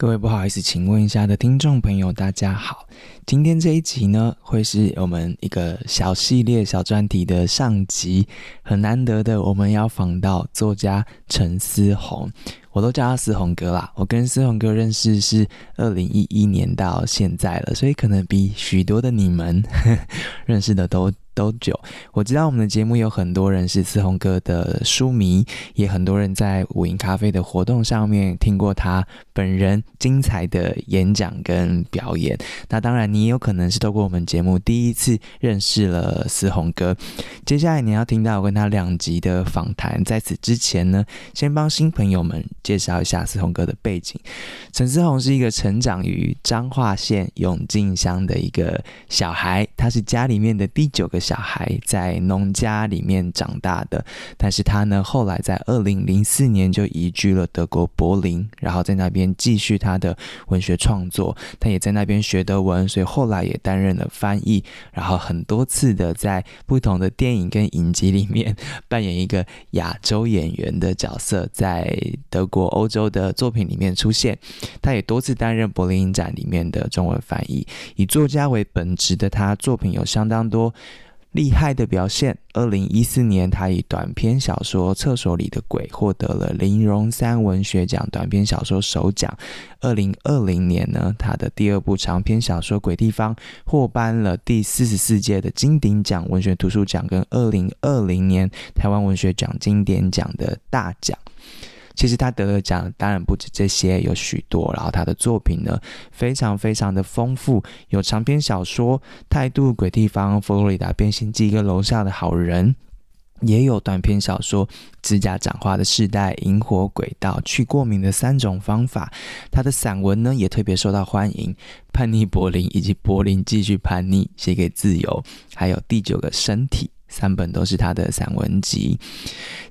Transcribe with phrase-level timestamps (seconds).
[0.00, 2.86] 各位不好意思，请问一下的听众朋友，大家好。
[3.26, 8.24] 今天这一集呢，会是我们一个小系列、小专题的上集。
[8.62, 12.30] 很难得的，我们要访到作家陈思宏，
[12.70, 13.90] 我都叫他思宏哥啦。
[13.96, 19.98] 我跟思宏哥认识是二零一一年到现在了，所以可能比许多的你们呵 呵
[20.46, 21.10] 认识的都。
[21.38, 21.78] 都久，
[22.10, 32.36] 我知道我们的节目有很多人是思宏哥的书迷，也很多人在五营咖啡的活动上面听过他本人精彩的演讲跟表演。
[32.68, 36.96] 那当然，你也有可能是透过我们节目第一次认识了思宏哥。
[37.46, 40.02] 接下来你要听到我跟他两集的访谈。
[40.04, 41.04] 在此之前呢，
[41.34, 44.20] 先帮新朋友们介绍一下思宏哥的背景。
[44.72, 54.02] 陈思宏是一个成长于彰化县永靖乡的一个小孩，他是家里面的第九个小孩在农家里面长大的，
[54.38, 61.36] 但是他呢，后来在二零零四年就移居了德国柏林，然后在那边继续他的文学创作。
[61.60, 68.56] 他也在那边学德文，所以后来也担任了翻译，然后很多次的在不同的电影跟影集里面
[68.88, 71.94] 扮演一个亚洲演员的角色，在
[72.30, 74.38] 德国、欧洲的作品里面出现。
[74.80, 77.66] 他也多次担任柏林影展里面的中文翻译。
[77.96, 80.72] 以作家为本职的他，作品有相当多。
[81.32, 82.36] 厉害的表现。
[82.54, 89.32] 二零一四年，他以短篇小说《厕所里的鬼》获得了林荣三文学奖短篇小说首奖。
[89.80, 101.16] 二零二零年呢，他的第二部长篇小说《鬼地方》获颁了第四十四届的金鼎奖文学图书奖，跟二零二零年台湾文学奖经典奖的大奖。
[101.98, 104.72] 其实他得的奖当然不止这些，有许多。
[104.76, 105.76] 然后他的作品呢，
[106.12, 108.96] 非常非常的丰富，有长篇小说
[109.28, 112.72] 《态度》、《鬼地方》、《佛罗里达变形记》跟《楼下的好人》，
[113.40, 114.64] 也有短篇小说
[115.02, 119.12] 《指甲长花的世代》、《萤火轨道》、《去过敏的三种方法》。
[119.50, 121.52] 他的散文呢，也特别受到欢迎，
[121.92, 126.90] 《叛逆柏林》以及《柏林继续叛逆》、写给自由，还有《第九个身体》。
[127.08, 128.98] 三本都是他的散文集。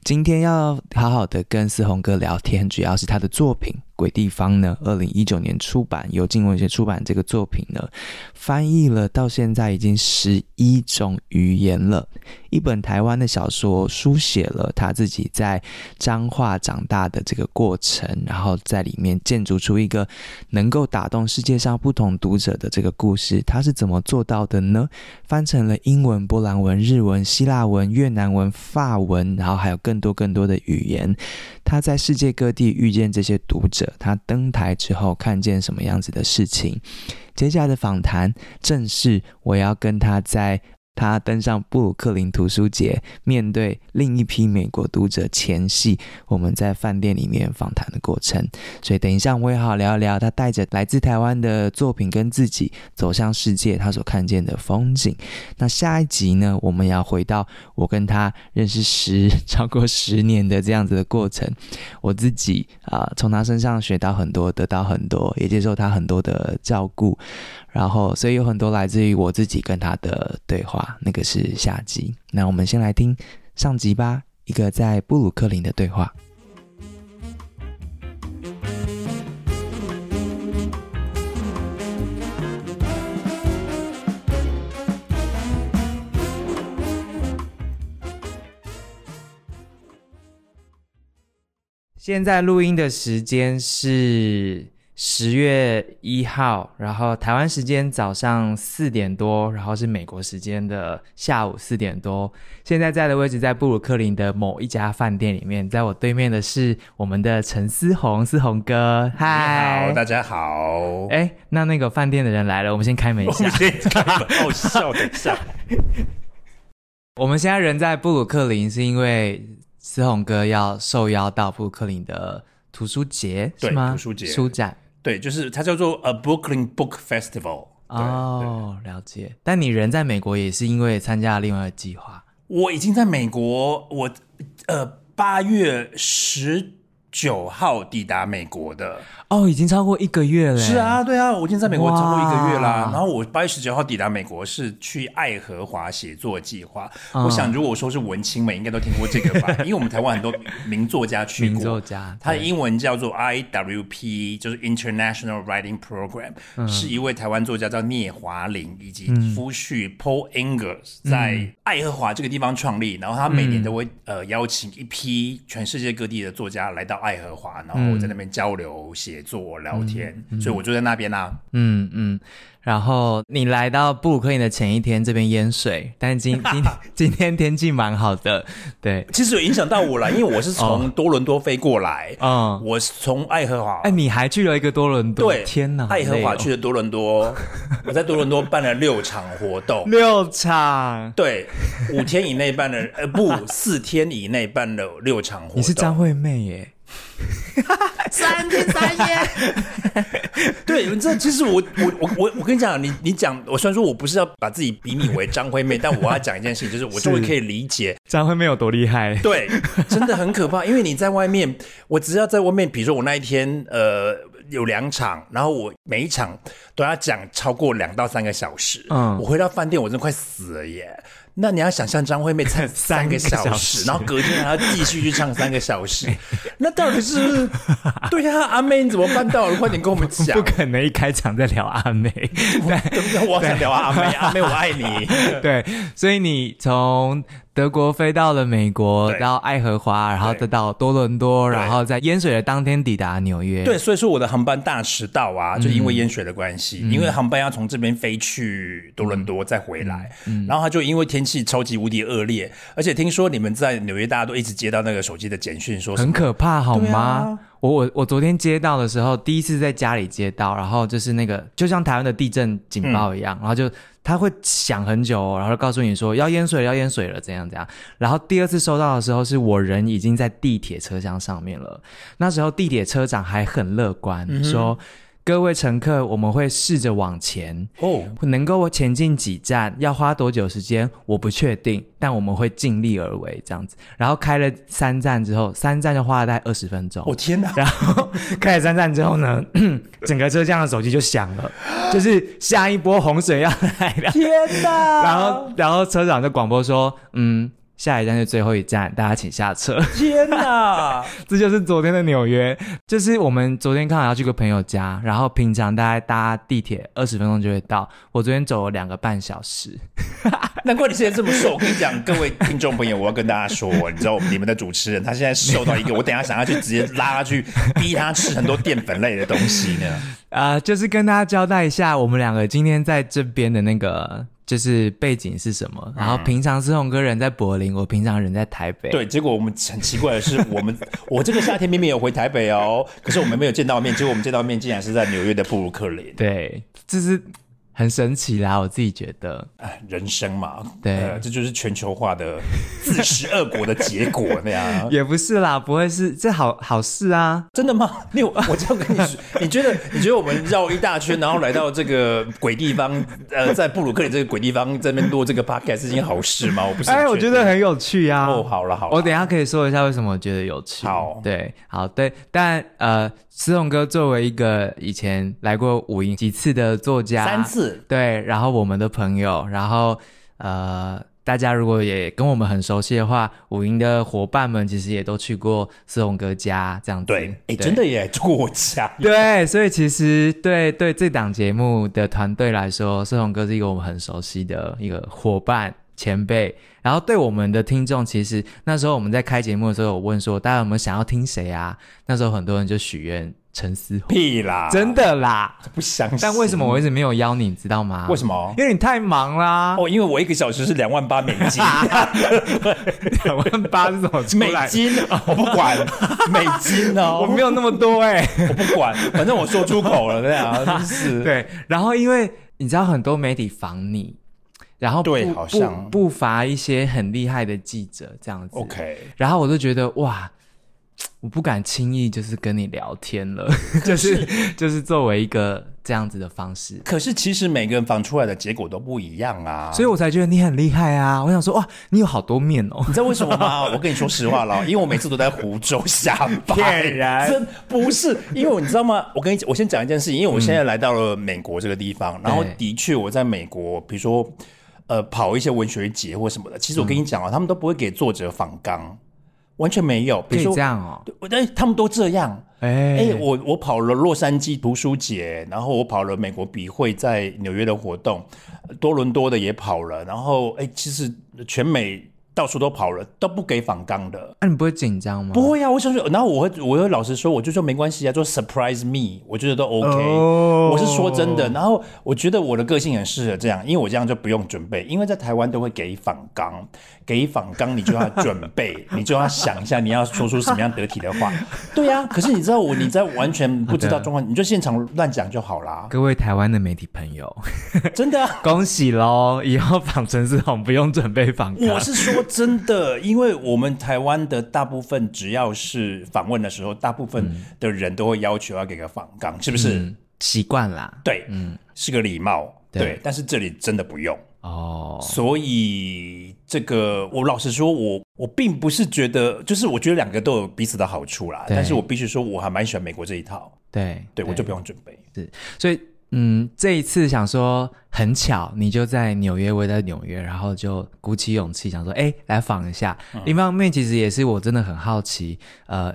[0.04, 3.74] 今天要好好的跟思宏哥聊天，主要是他的作品。
[3.98, 7.90] 鬼地方呢，二零一九年出版，由镜文学出版这个作品呢，
[8.34, 12.08] 翻译了到现在已经十一种语言了。
[12.50, 15.62] 一本台湾的小说，书写了他自己在
[15.98, 20.08] 彰化长大的这个过程，然后在里面建筑出一个
[20.52, 23.42] 能够打动世界上不同读者的这个故事。
[23.46, 24.88] 他是怎么做到的呢？
[25.26, 31.16] 翻成了英文、波兰文、日文、希腊文、越南文、法文，然后还有更多更多的语言。
[31.68, 36.80] 他在世界各地遇见这些读者，他登台之后看见什么样子的事情？
[37.36, 40.62] 接下来的访谈正是我要跟他在。
[40.98, 48.46] 他登上布鲁克林图书节，面对另一批美国读者前戏，我们在饭店里面访谈的过程。
[48.82, 55.16] 所以等一下我也好聊一聊他带着来自台湾的作品跟自己走向世界，他所看见的风景。
[55.58, 61.48] 那下一集呢，我们要回到我跟他认识十超过十年的这样子的过程。
[62.02, 67.16] 我自己啊，从他身上学到很多，得到很多，也接受他很多的照顾。
[67.78, 72.12] 然后，所以有很多来自于我自己跟他的对话，那个是下集。
[72.32, 73.16] 那我们先来听
[73.56, 76.12] 上集吧，一个在布鲁克林的对话。
[91.96, 94.66] 现在录音的时间是。
[95.00, 102.34] 十月一号，然后台湾时间早上四点多，然后是美国时间的下午四点多。
[102.64, 111.06] 现在在的位置在布鲁克林的某一家饭店里面，在我对面的是我们的陈思宏，思宏哥，嗨，好，大家好。
[111.12, 113.48] 哎，那那个饭店的人来了，我们先开门一下。
[113.52, 115.38] 先开门，好笑，等一下。
[117.22, 119.48] 我们现在人在布鲁克林，是因为
[119.78, 123.92] 思宏哥要受邀到布鲁克林的图书节，对是吗？
[123.92, 124.76] 图书节，书展。
[125.02, 127.68] 对，就是它叫做 A Brooklyn Book Festival。
[127.88, 129.38] 哦，了解。
[129.44, 132.26] 但你人在美国也是因为参加了另外一个计划。
[132.48, 134.12] 我已经在美国，我
[134.68, 134.86] 呃
[135.16, 136.74] 八月十
[137.12, 139.00] 九号抵达美国的
[139.30, 140.58] 哦，已经超过一个月了。
[140.58, 142.90] 是啊，对啊，我已经在美国超过一个月啦。
[142.92, 146.92] 然后我八月十九号抵达美国，是去爱荷华写作计划。
[147.14, 149.54] 嗯、我想，如果说是文青们，应该都听过这个吧？
[149.66, 150.34] 因为我们台湾很多
[150.68, 151.54] 名作家去过。
[151.54, 162.98] 名作家，他的英文叫做 IWP，就是 International Writing Program，、嗯、是一位台湾作家叫聂华苓以及夫婿 Paul Engels、嗯、在爱荷华这个地方创立。
[163.02, 166.98] 然后他每年都会、嗯、呃邀请一批全世界各地的作家来到。
[166.98, 171.34] 爱荷华，然后在那边交流、写作、聊天，嗯嗯、所以我就在那边啦、啊。
[171.54, 172.20] 嗯嗯，
[172.62, 178.46] 然后你来到布鲁克林的前一天，这边淹水，但是今 今今天天气蛮好的。
[178.82, 182.16] 对，其实有影响到我了，因为我是从多伦多飞过来。
[182.20, 183.82] 嗯，我是从爱荷华。
[183.84, 185.32] 哎，你还去了一个多伦多？
[185.32, 187.34] 对，天哪，爱荷华去了多伦多。
[187.86, 191.12] 我在多伦多办了六场活动，六场。
[191.14, 191.48] 对，
[191.94, 195.58] 五天以内办了，呃，不，四天以内办了六场活动。
[195.58, 196.72] 你是张惠妹耶？
[198.12, 200.04] 三天三夜，
[200.66, 209.16] 对，你知道其实我我我我我跟你讲，你你讲，我虽然说我不是要把自己比拟为张惠妹， 但我要讲一件事情，就是我终于可以理解张惠妹有多厉害。
[209.22, 209.50] 对，
[209.90, 211.56] 真的很可怕， 因为你在外面，
[211.88, 214.16] 我只要在外面，比如说我那一天呃
[214.50, 216.38] 有两场，然后我每一场
[216.76, 220.98] 都要讲超过两到三个小时，嗯，我回到饭店，我真的快死了耶。
[221.40, 226.12] 那你要想象张惠妹唱 三个小时，小时然后隔天还要继续去唱三个小时，
[226.58, 227.48] 那到底是
[228.10, 228.42] 对呀？
[228.50, 229.54] 阿妹你怎么办到？
[229.56, 230.36] 快点跟我们讲！
[230.42, 235.06] 不可能一开场在聊阿妹，对，我想聊阿妹，阿妹我爱你。
[235.42, 235.64] 对，
[235.96, 237.24] 所以你从。
[237.58, 243.64] 德国飞到了美国，到爱荷华，然后再到多伦多，然后在淹水的当天抵达纽约。
[243.64, 250.44] 对，所以说我的航班大迟到啊，就因为淹水的关系，嗯、因为航班要从这边飞去多伦多再回来，嗯。
[250.44, 257.00] 嗯、然后他就因为天气超级无敌恶劣，而且听说你们在纽约大家都一直接到那个手机的简讯，说很可怕，好吗？
[257.00, 263.68] 啊、我我我昨天接到的时候，第一次在家里接到，然后就是那个就像台湾的地震警报一样，嗯、然后就。
[264.08, 267.68] 他会想很久，哦，然后告诉你说要淹水了，要淹水了，怎样怎样。
[267.98, 271.82] 然后第二次收到的时候，是我人已经在地铁车厢上面了。
[272.20, 274.80] 那时候地铁车长还很乐观，嗯、说。
[275.28, 283.76] 各位乘客，我们会试着往前哦，能够前进几站，要花多久时间，我不确定，但我们会尽力而为这样子。
[283.98, 287.04] 然后开了三站之后，三站就花了大概二十分钟。
[287.06, 287.52] 我、哦、天哪！
[287.58, 288.10] 然后
[288.40, 289.44] 开了三站之后呢，
[290.08, 291.52] 整个车厢的手机就响了，
[291.92, 294.12] 就是下一波洪水要来了。
[294.12, 294.30] 天
[294.64, 295.04] 哪！
[295.04, 297.52] 然后，然后车长就广播说，嗯。
[297.78, 299.80] 下一站是最后一站，大家请下车。
[299.96, 302.58] 天哪， 这就是昨天的纽约。
[302.88, 309.78] 就是我们昨天刚好要去个朋友家，然后平常大概搭地铁二十分钟就会到，我昨天走了两个半小时。
[310.66, 311.54] 难怪你现在这么瘦。
[311.54, 317.46] 我跟你讲，各位听众朋友，我要跟大家说，你知道你们的主持人他现在瘦到一个，我等一下想要去直接拉他去
[317.76, 319.88] 逼他吃很多淀粉类的东西呢。
[320.30, 324.26] 啊、呃，就是跟大家交代一下，我们两个今天在这边的那个。
[324.48, 325.94] 就是背景是什么？
[325.96, 328.90] 然后平常是宏哥人在柏林，我平常人在台北。
[328.90, 330.76] 对，结果我们很奇怪的是， 我们
[331.10, 336.12] 我这个夏天明明有回台北哦，可是我们没有见到面，结果我们见到面竟然是在纽约的布鲁克林。
[336.16, 337.22] 对，这是。
[337.78, 339.48] 很神奇啦，我自己觉得，
[339.88, 342.40] 人生嘛，对、呃，这就是全球化的
[342.82, 344.66] 自食恶果的结果那样。
[344.90, 347.46] 也不是啦，不会是这好好事啊？
[347.54, 347.98] 真的吗？
[348.14, 352.92] 你我这样跟你说， 你觉得你觉得我们绕一大圈，然后来到这个鬼地方，
[353.30, 356.66] 呃，在布鲁克林这个鬼地方这边录这个 podcast 是件好事吗？
[356.66, 358.26] 我不是，哎，我觉得很有趣啊。
[358.26, 360.88] 哦，好了好了，我等一下可以说一下为什么我觉得有趣。
[360.88, 363.12] 好，对，好对，但呃。
[363.38, 369.96] 思宏哥作为一个以前来过五营几次的作家，三次，对，然后我们的朋友，然后
[370.38, 385.72] 呃，大家如果也跟我们很熟悉的话，五营的伙伴们其实也都去过思宏哥家这样子，对，哎，真的也住过家，对，所以其实对对这档节目的团队来说，思宏哥是一个我们很熟悉的一个伙伴。
[385.98, 391.76] 前辈，然后对我们的听众，其实那时候我们在开节目的时候，我问说大家有没有想要听谁啊？
[392.06, 394.08] 那时候很多人就许愿陈思宏。
[394.08, 396.20] 屁啦，真的啦，不相信。
[396.22, 398.06] 但为什么我一直没有邀你，你知道吗？
[398.12, 398.54] 为什么？
[398.60, 399.76] 因为你太忙啦。
[399.80, 401.64] 哦，因为我一个小时是两万八美金。
[403.26, 404.24] 两万八是什么？
[404.36, 404.96] 美金？
[405.26, 405.76] 我不管，
[406.32, 411.24] 美金哦，我没有那么多哎、欸，我不管，反正我说出口了，这样真是。
[411.26, 414.16] 对，然后因为你知道很多媒体防你。
[414.80, 418.56] 然后不对，好像不不乏一些很厉害的记者这样子。
[418.58, 420.30] OK，然后我就觉得哇，
[421.20, 423.48] 我不敢轻易就是跟你聊天了，
[423.84, 426.80] 就是就是作为一个这样子的方式。
[426.86, 431.24] 可是其实每个人访出来的结果都不一样啊，所以我才觉得你很厉害啊！
[431.24, 432.84] 我想说哇，你有好多面哦。
[432.88, 433.64] 你知道为什么吗？
[433.74, 436.16] 我跟你说实话了，因为我每次都在湖州下
[436.46, 436.56] 班。
[436.56, 439.06] 骗人，真不是，因为你知道吗？
[439.16, 444.28] 我跟你我先讲一件事情，因为我现在来到了美国这个地方，嗯、然后的确我在美国，比如说
[444.88, 448.98] 呃跑一些文学节或什么的，其实我跟你讲啊，嗯、他们都不会给作者访纲。
[449.58, 451.02] 完全没有，比如说这样哦，
[451.32, 458.24] 哎，他们都这样，哎、欸，我我跑了洛杉矶读书节，然后我跑了美国笔会在纽约的活动，
[458.80, 461.12] 多伦多的也跑了，然后哎，其实
[461.48, 462.08] 全美。
[462.38, 464.20] 到处都跑了，都不给访刚的。
[464.42, 465.32] 那、啊、你不会紧张吗？
[465.34, 469.90] 不会啊，我想说，然后我会，我会老实说，我就说没关系啊，就 surprise me，我觉得都 OK。
[469.90, 470.72] Oh.
[470.72, 471.50] 我是说真的。
[471.50, 476.64] 然后我觉得我的个性很适合这样，因为我这样就不用准备，因为在台湾都会给访纲，
[477.08, 481.34] 给访纲你就要准备， 你就要想一下你要说出什么样得体的话。
[481.74, 485.88] 对啊，可是你知道我你在完全不知道状况，你就现场乱讲就好啦。
[485.90, 487.36] 各位台湾的媒体朋友，
[487.96, 489.42] 真的、啊、 恭喜喽！
[489.44, 491.70] 以后访陈思宏不用准备访纲。
[491.70, 492.24] 我是说。
[492.28, 499.94] 真的，因为我们台湾的大部分，只要是访问的时候，大部分的人都会要求要给个访纲，嗯、是不是？
[500.20, 503.00] 习惯啦，对，嗯，是个礼貌，对，对。
[503.04, 511.46] 但是这里真的不用哦，所以这个我老实说，我我并不是觉得，就是我觉得两个都有彼此的好处啦。
[511.48, 515.30] 但是我必须说，我还蛮喜欢美国这一套，对，对，我就不用准备，是，
[515.60, 515.80] 所以。
[516.12, 522.98] 嗯，这一次想说很巧，你就在纽约，我也在纽约，然后就鼓起勇气想说，哎，来访一下。
[523.14, 525.94] 嗯、另一方面，其实也是我真的很好奇，呃，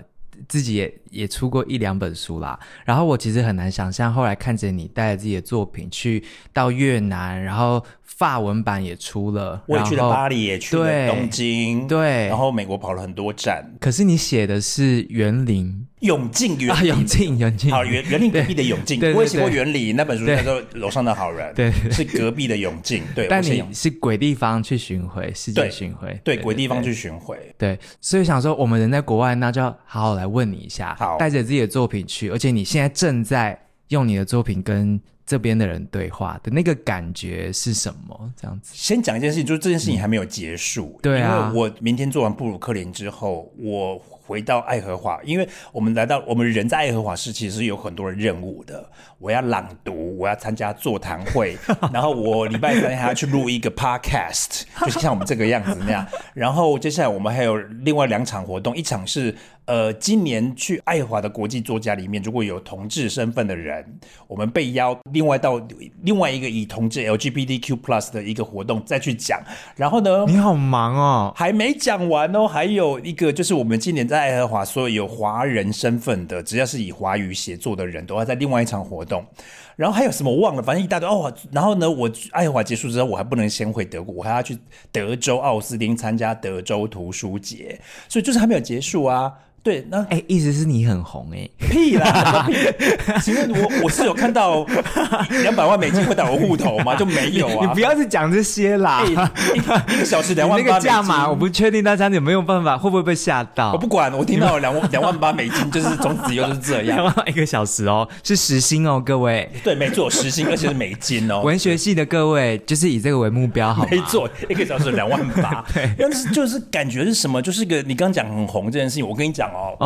[0.48, 2.58] 自己也也出过一两本书啦。
[2.84, 13.64] 然后我其实很难想象，后来看着你带着自己的作品去到越南，然后法文版也出了，我也去了巴黎，也去了东京，对，然后美国跑了很多站。
[13.78, 15.86] 可是你写的是园林。
[16.02, 23.28] 永靖园啊，永靖永靖，好园园林隔壁的永靖，我也写过园林那本书叫做《楼上的好人》，对，是隔壁的永靖，对。
[23.28, 27.78] 但你是鬼地方去巡回，世界巡回，对，鬼地方去巡回，对。
[28.00, 38.32] 所以想说，我们人在国外，那就要好好来问你一下，好，带着自己的作品去，而且你现在正在用你的作品跟这边的人对话的那个感觉是什么？
[38.36, 44.02] 这样子，先讲一件事情，就是这件事情还没有结束，对啊，因为我明天做完布鲁克林之后，我。
[44.24, 48.88] 回到爱荷华，因为我们来到我们人在爱荷华市，其实是有很多的任务的。
[49.18, 51.56] 我要朗读，我要参加座谈会，
[51.92, 56.06] 然后我礼拜三还要去录一个 podcast，就是像我们这个样子那样。
[56.34, 59.34] 然后接下来我们还有另外两场活动，一场是
[59.66, 63.84] 呃，今年去爱荷华的国际作家里面，如果有同志身份的人，
[64.28, 65.60] 我们被邀另外到
[66.02, 69.40] 另外一个以同志 LGBTQ plus 的一个活动再去讲。
[69.76, 79.24] 然后呢，你好忙哦，还没讲完哦，还有一个就是我们今年在爱荷华所有有华人身份的，只要是以华语写作的人都要在另外一场活动。
[79.74, 81.32] 然后还有什么我忘了，反正一大堆哦。
[81.50, 84.56] 然后呢，我爱荷华结束之后，我还不能先回德国，我还要去
[84.92, 89.32] 德州奥斯汀参加德州图书节，所以就是还没有结束啊。
[89.62, 91.48] 对，那哎，意思是你很红哎？
[91.68, 92.48] 屁啦！
[93.22, 94.66] 请问我我是有看到
[95.42, 96.96] 两百万美金会打我户头吗？
[96.96, 97.66] 就没有啊！
[97.68, 99.04] 你不要去讲这些啦！
[99.54, 103.72] 一个小时 两万八，那个价码我不确定大家有没有办法，会不会被吓到？
[103.72, 106.96] 我不管，我听到两万两万八美金，就是从此又是这样。
[106.96, 109.48] 两 万一个小时哦，是时薪哦，各位。
[109.62, 111.40] 对，没错，时薪而且是美金哦。
[111.42, 113.88] 文学系的各位，就是以这个为目标，好吗？
[113.92, 115.64] 没错，一个小时两万八。
[115.72, 117.40] 对，但是就是感觉是什么？
[117.40, 119.51] 就是个你刚刚讲很红这件事情，我跟你讲。
[119.52, 119.76] 哦，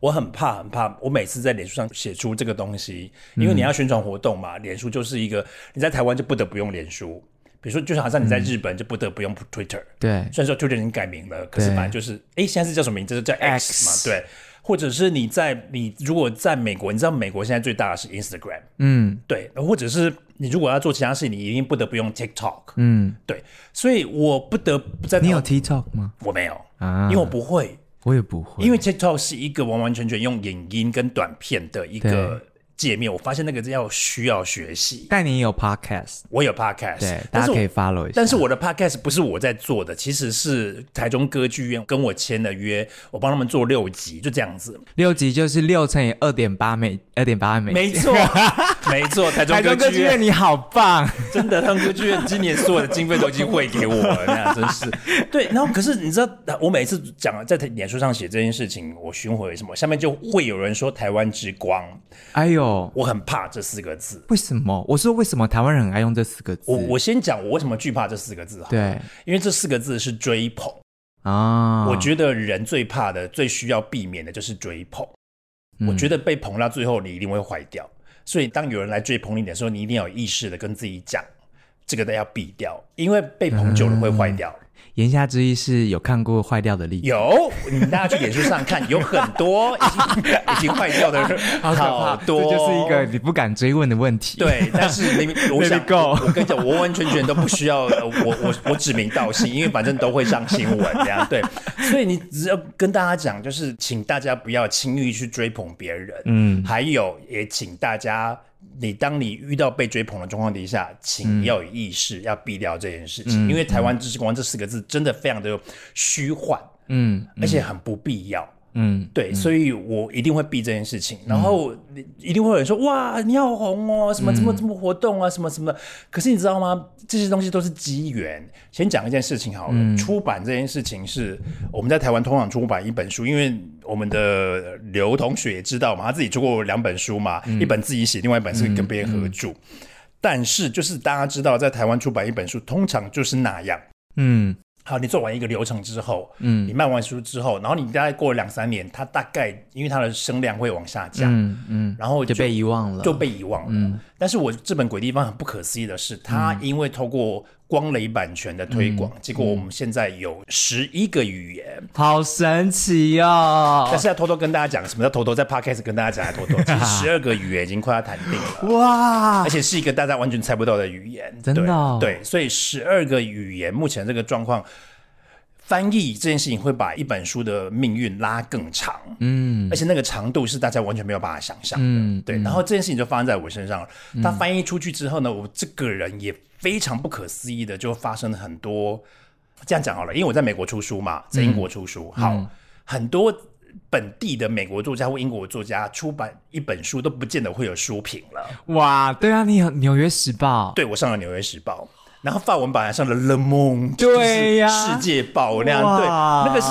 [0.00, 7.22] 我我很怕很怕，我每次在脸书上写出这个东西，因为你要宣传活动嘛，脸书就是一个你在台湾就不得不用脸书，
[7.60, 13.20] 比如说就是好像你在日本就不得不用 Twitter，对，虽然说 Twitter 已经改名了，可是反正就是，哎，现在是叫什么名字？
[13.22, 14.24] 叫 X 嘛，对，
[14.62, 23.42] 或者是你在你如果在美国，你知道美国现在最大的是 Instagram，嗯，对，或者是你如果要做其他事情，你一定不得不用 TikTok，嗯，对，
[23.72, 25.18] 所以我不得不在。
[25.20, 26.12] 你有 TikTok 吗？
[26.20, 27.78] 我没有啊，因为我不会。
[28.06, 32.40] 我也不会，因为 TikTok 是一个完完全全用影音跟短片的一个。
[32.76, 35.06] 界面，我发现那个要需要学习。
[35.08, 38.12] 但你有 podcast，我有 podcast，对，大家可以 follow 一下。
[38.14, 44.78] 但是我的 podcast 不是我在做的，其实是台中歌剧院跟我签的约，我帮他们做六集，就这样子。
[44.96, 47.72] 六集就是六乘以二点八美，二点八美。
[47.72, 48.14] 没错，
[48.90, 54.90] 没错，台中歌剧院你好棒，真的，台中歌剧院今年所有的经费都已经汇给我了，那真是。
[55.32, 61.82] 对，然后可是你知道，我每次讲在脸书上写这件事情，我巡回什么，下面就会有人说台湾之光，
[62.32, 62.65] 哎呦。
[62.94, 64.84] 我很怕这四个字，为什么？
[64.88, 66.70] 我说为什么台湾人很爱用这四个字？
[66.70, 68.68] 我我先讲我为什么惧怕这四个字哈。
[68.70, 70.72] 对，因为这四个字是追捧
[71.22, 71.86] 啊。
[71.88, 75.06] 我觉得人最怕的、最需要避免的就是追捧。
[75.78, 77.88] 嗯、我觉得被捧到最后，你一定会坏掉。
[78.24, 81.22] 所以当有人来追捧你的时候，你一定要有意识的跟自己讲，
[81.86, 84.54] 这个都要避掉，因为被捧久了会坏掉。
[84.60, 84.65] 嗯
[84.96, 87.06] 言下之意是有看过坏掉的例子？
[87.06, 94.38] 有，你们大家去脸书上看， 有很多已经已经坏掉的 人，好多，这就是一个你不敢追问的问题。
[94.38, 101.26] 对，但是你 我想我，我跟你讲，完完全全都不需要我我我指名道姓，因为反正都会上新闻这样。
[101.28, 101.42] 对，
[101.90, 106.10] 所以你只要跟大家讲，就是请大家不要轻易去追捧别人。
[106.24, 108.38] 嗯，还有也请大家。
[108.78, 115.58] 你当你遇到被追捧的状况底下，请要有意识，嗯、要避掉这件事情，嗯、因为台湾知识光这四个字真的非常的
[115.94, 118.46] 虚幻，嗯，而且很不必要。
[118.78, 121.18] 嗯，对，嗯、所以我一定会避这件事情。
[121.24, 121.74] 嗯、然后
[122.18, 125.74] 一定会有人说：“哇，你好红哦，什么什么什么活动啊，什么什么。”
[126.10, 126.86] 可是你知道吗？
[127.08, 128.46] 这些东西都是机缘。
[128.70, 131.40] 先讲一件事情好了，嗯、出版这件事情是
[131.72, 139.54] 我们在台湾通常出版一本书，因为我们的刘同学也知道嘛，他自己出过两本书嘛，嗯、一本自己写，另外一本是跟别人合著。
[140.20, 143.80] 但是就是大家知道，在台湾出版一本书，通常就是那样，
[144.16, 144.54] 嗯。
[144.88, 153.68] 好，你做完一个流程之后，嗯，你卖完书之后，然后你大概过了两三年，它大概因为它的声量会往下降，嗯，嗯，然后就，就被遗忘了，就被遗忘了。
[153.70, 163.88] 嗯，但是我这本《鬼地方》很不可思议的是，它因为透过光雷版权的推广，嗯、结果我们现在有十一个语言，好神奇哦！
[163.90, 166.32] 但是要偷偷跟大家讲，什么叫偷偷在 Podcast 跟大家讲？
[166.32, 169.42] 偷偷， 其实十二个语言已经快要谈定了， 哇！
[169.42, 174.64] 而且是一个大家完全猜不到的语言，真的、哦对，对，所以十二个语言目前这个状况，
[175.66, 182.38] 翻译这件事情会把一本书的命运拉更长，嗯，而且那个长度是大家完全没有办法想象的，嗯、对。
[182.42, 183.88] 然后这件事情就发生在我身上了，
[184.22, 186.34] 他翻译出去之后呢，我这个人也。
[186.58, 189.00] 非常不可思议的，就发生了很多。
[189.66, 192.48] 这样讲好了，因为我在美国出书嘛，在英国出书，嗯、好，嗯、
[192.82, 193.32] 很多
[193.90, 198.74] 本地的美国作家或英国作家出版一本书都不见得会有书评了。
[198.74, 201.86] 哇，对啊，你有《纽约时报》，对，我上了《纽约时报》。
[202.26, 206.66] 然后法文版上了《Le Monde》，对呀，世界报那样，对，那个是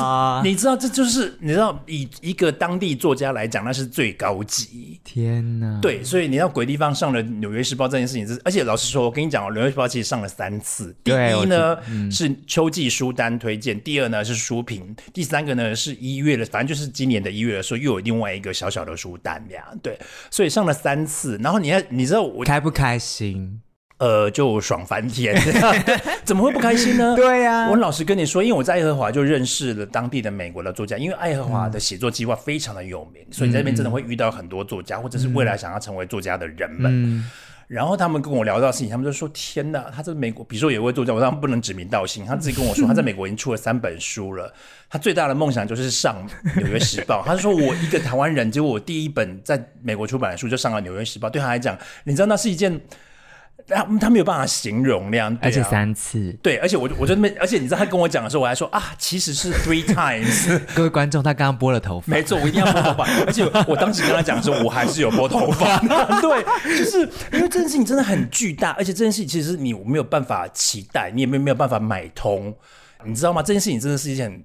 [0.46, 5.00] 你知道，这就是你知道，以一个当地作家来讲，那是最高级。
[5.06, 5.80] 天哪！
[5.82, 10.94] 对，所以你要鬼地方上了《纽约时报》这件事情是，而且老实说，我跟你讲哦，《纽约时报》其实上了三次。
[11.06, 19.64] 第一呢、嗯、是秋季书单推荐，第二呢是书评，第三个呢是一月的，反正就是今年的一月的时候，又有另外一个小小的书单这样。
[19.82, 19.98] 对，
[20.30, 21.40] 所以上了三次。
[21.42, 23.62] 然后你要你知道我开不开心？
[23.98, 25.34] 呃，就爽翻天，
[26.26, 27.14] 怎么会不开心呢？
[27.18, 36.92] 对呀、啊，我老实跟你说，因为我在爱荷华就认识了当地的美国的作家，因为爱荷华的写作计划非常的有名，嗯、所以在这边真的会遇到很多作家，嗯、或者是未来想要成为作家的人们。
[36.94, 37.32] 嗯、
[37.70, 44.54] 然后他们跟我聊到事情，他们就说：“天哪，他在美国，比如说有一位作家，我当然不能指名道姓，他自己跟我说，他在美国已经出了三本书了，
[44.90, 46.28] 他最大的梦想就是上
[46.60, 47.22] 《纽约时报》。
[47.26, 52.78] 他说：我一个台湾人，结果我第一本在美国出版的书就上了《纽约时报》，对他来讲，你知道那是一件。”
[53.68, 60.60] 他他没有办法形容那样，啊、而且三次，对，而且我我觉得，而且你知道他跟我讲的时候，我还说啊，其实是 three times。
[60.76, 65.80] 各位观众，他刚刚拨了头发，没错，我一定要拨头发， 而且我当时跟他讲的时候，我还是有拨头发。
[66.22, 67.00] 对，就是
[67.34, 72.54] 因为这件事情真的很巨大，而且这件事情其实你没有办法期待，你也没有没有办法买通，
[73.04, 73.42] 你知道吗？
[73.42, 74.26] 这件事情真的是一件。
[74.26, 74.44] 很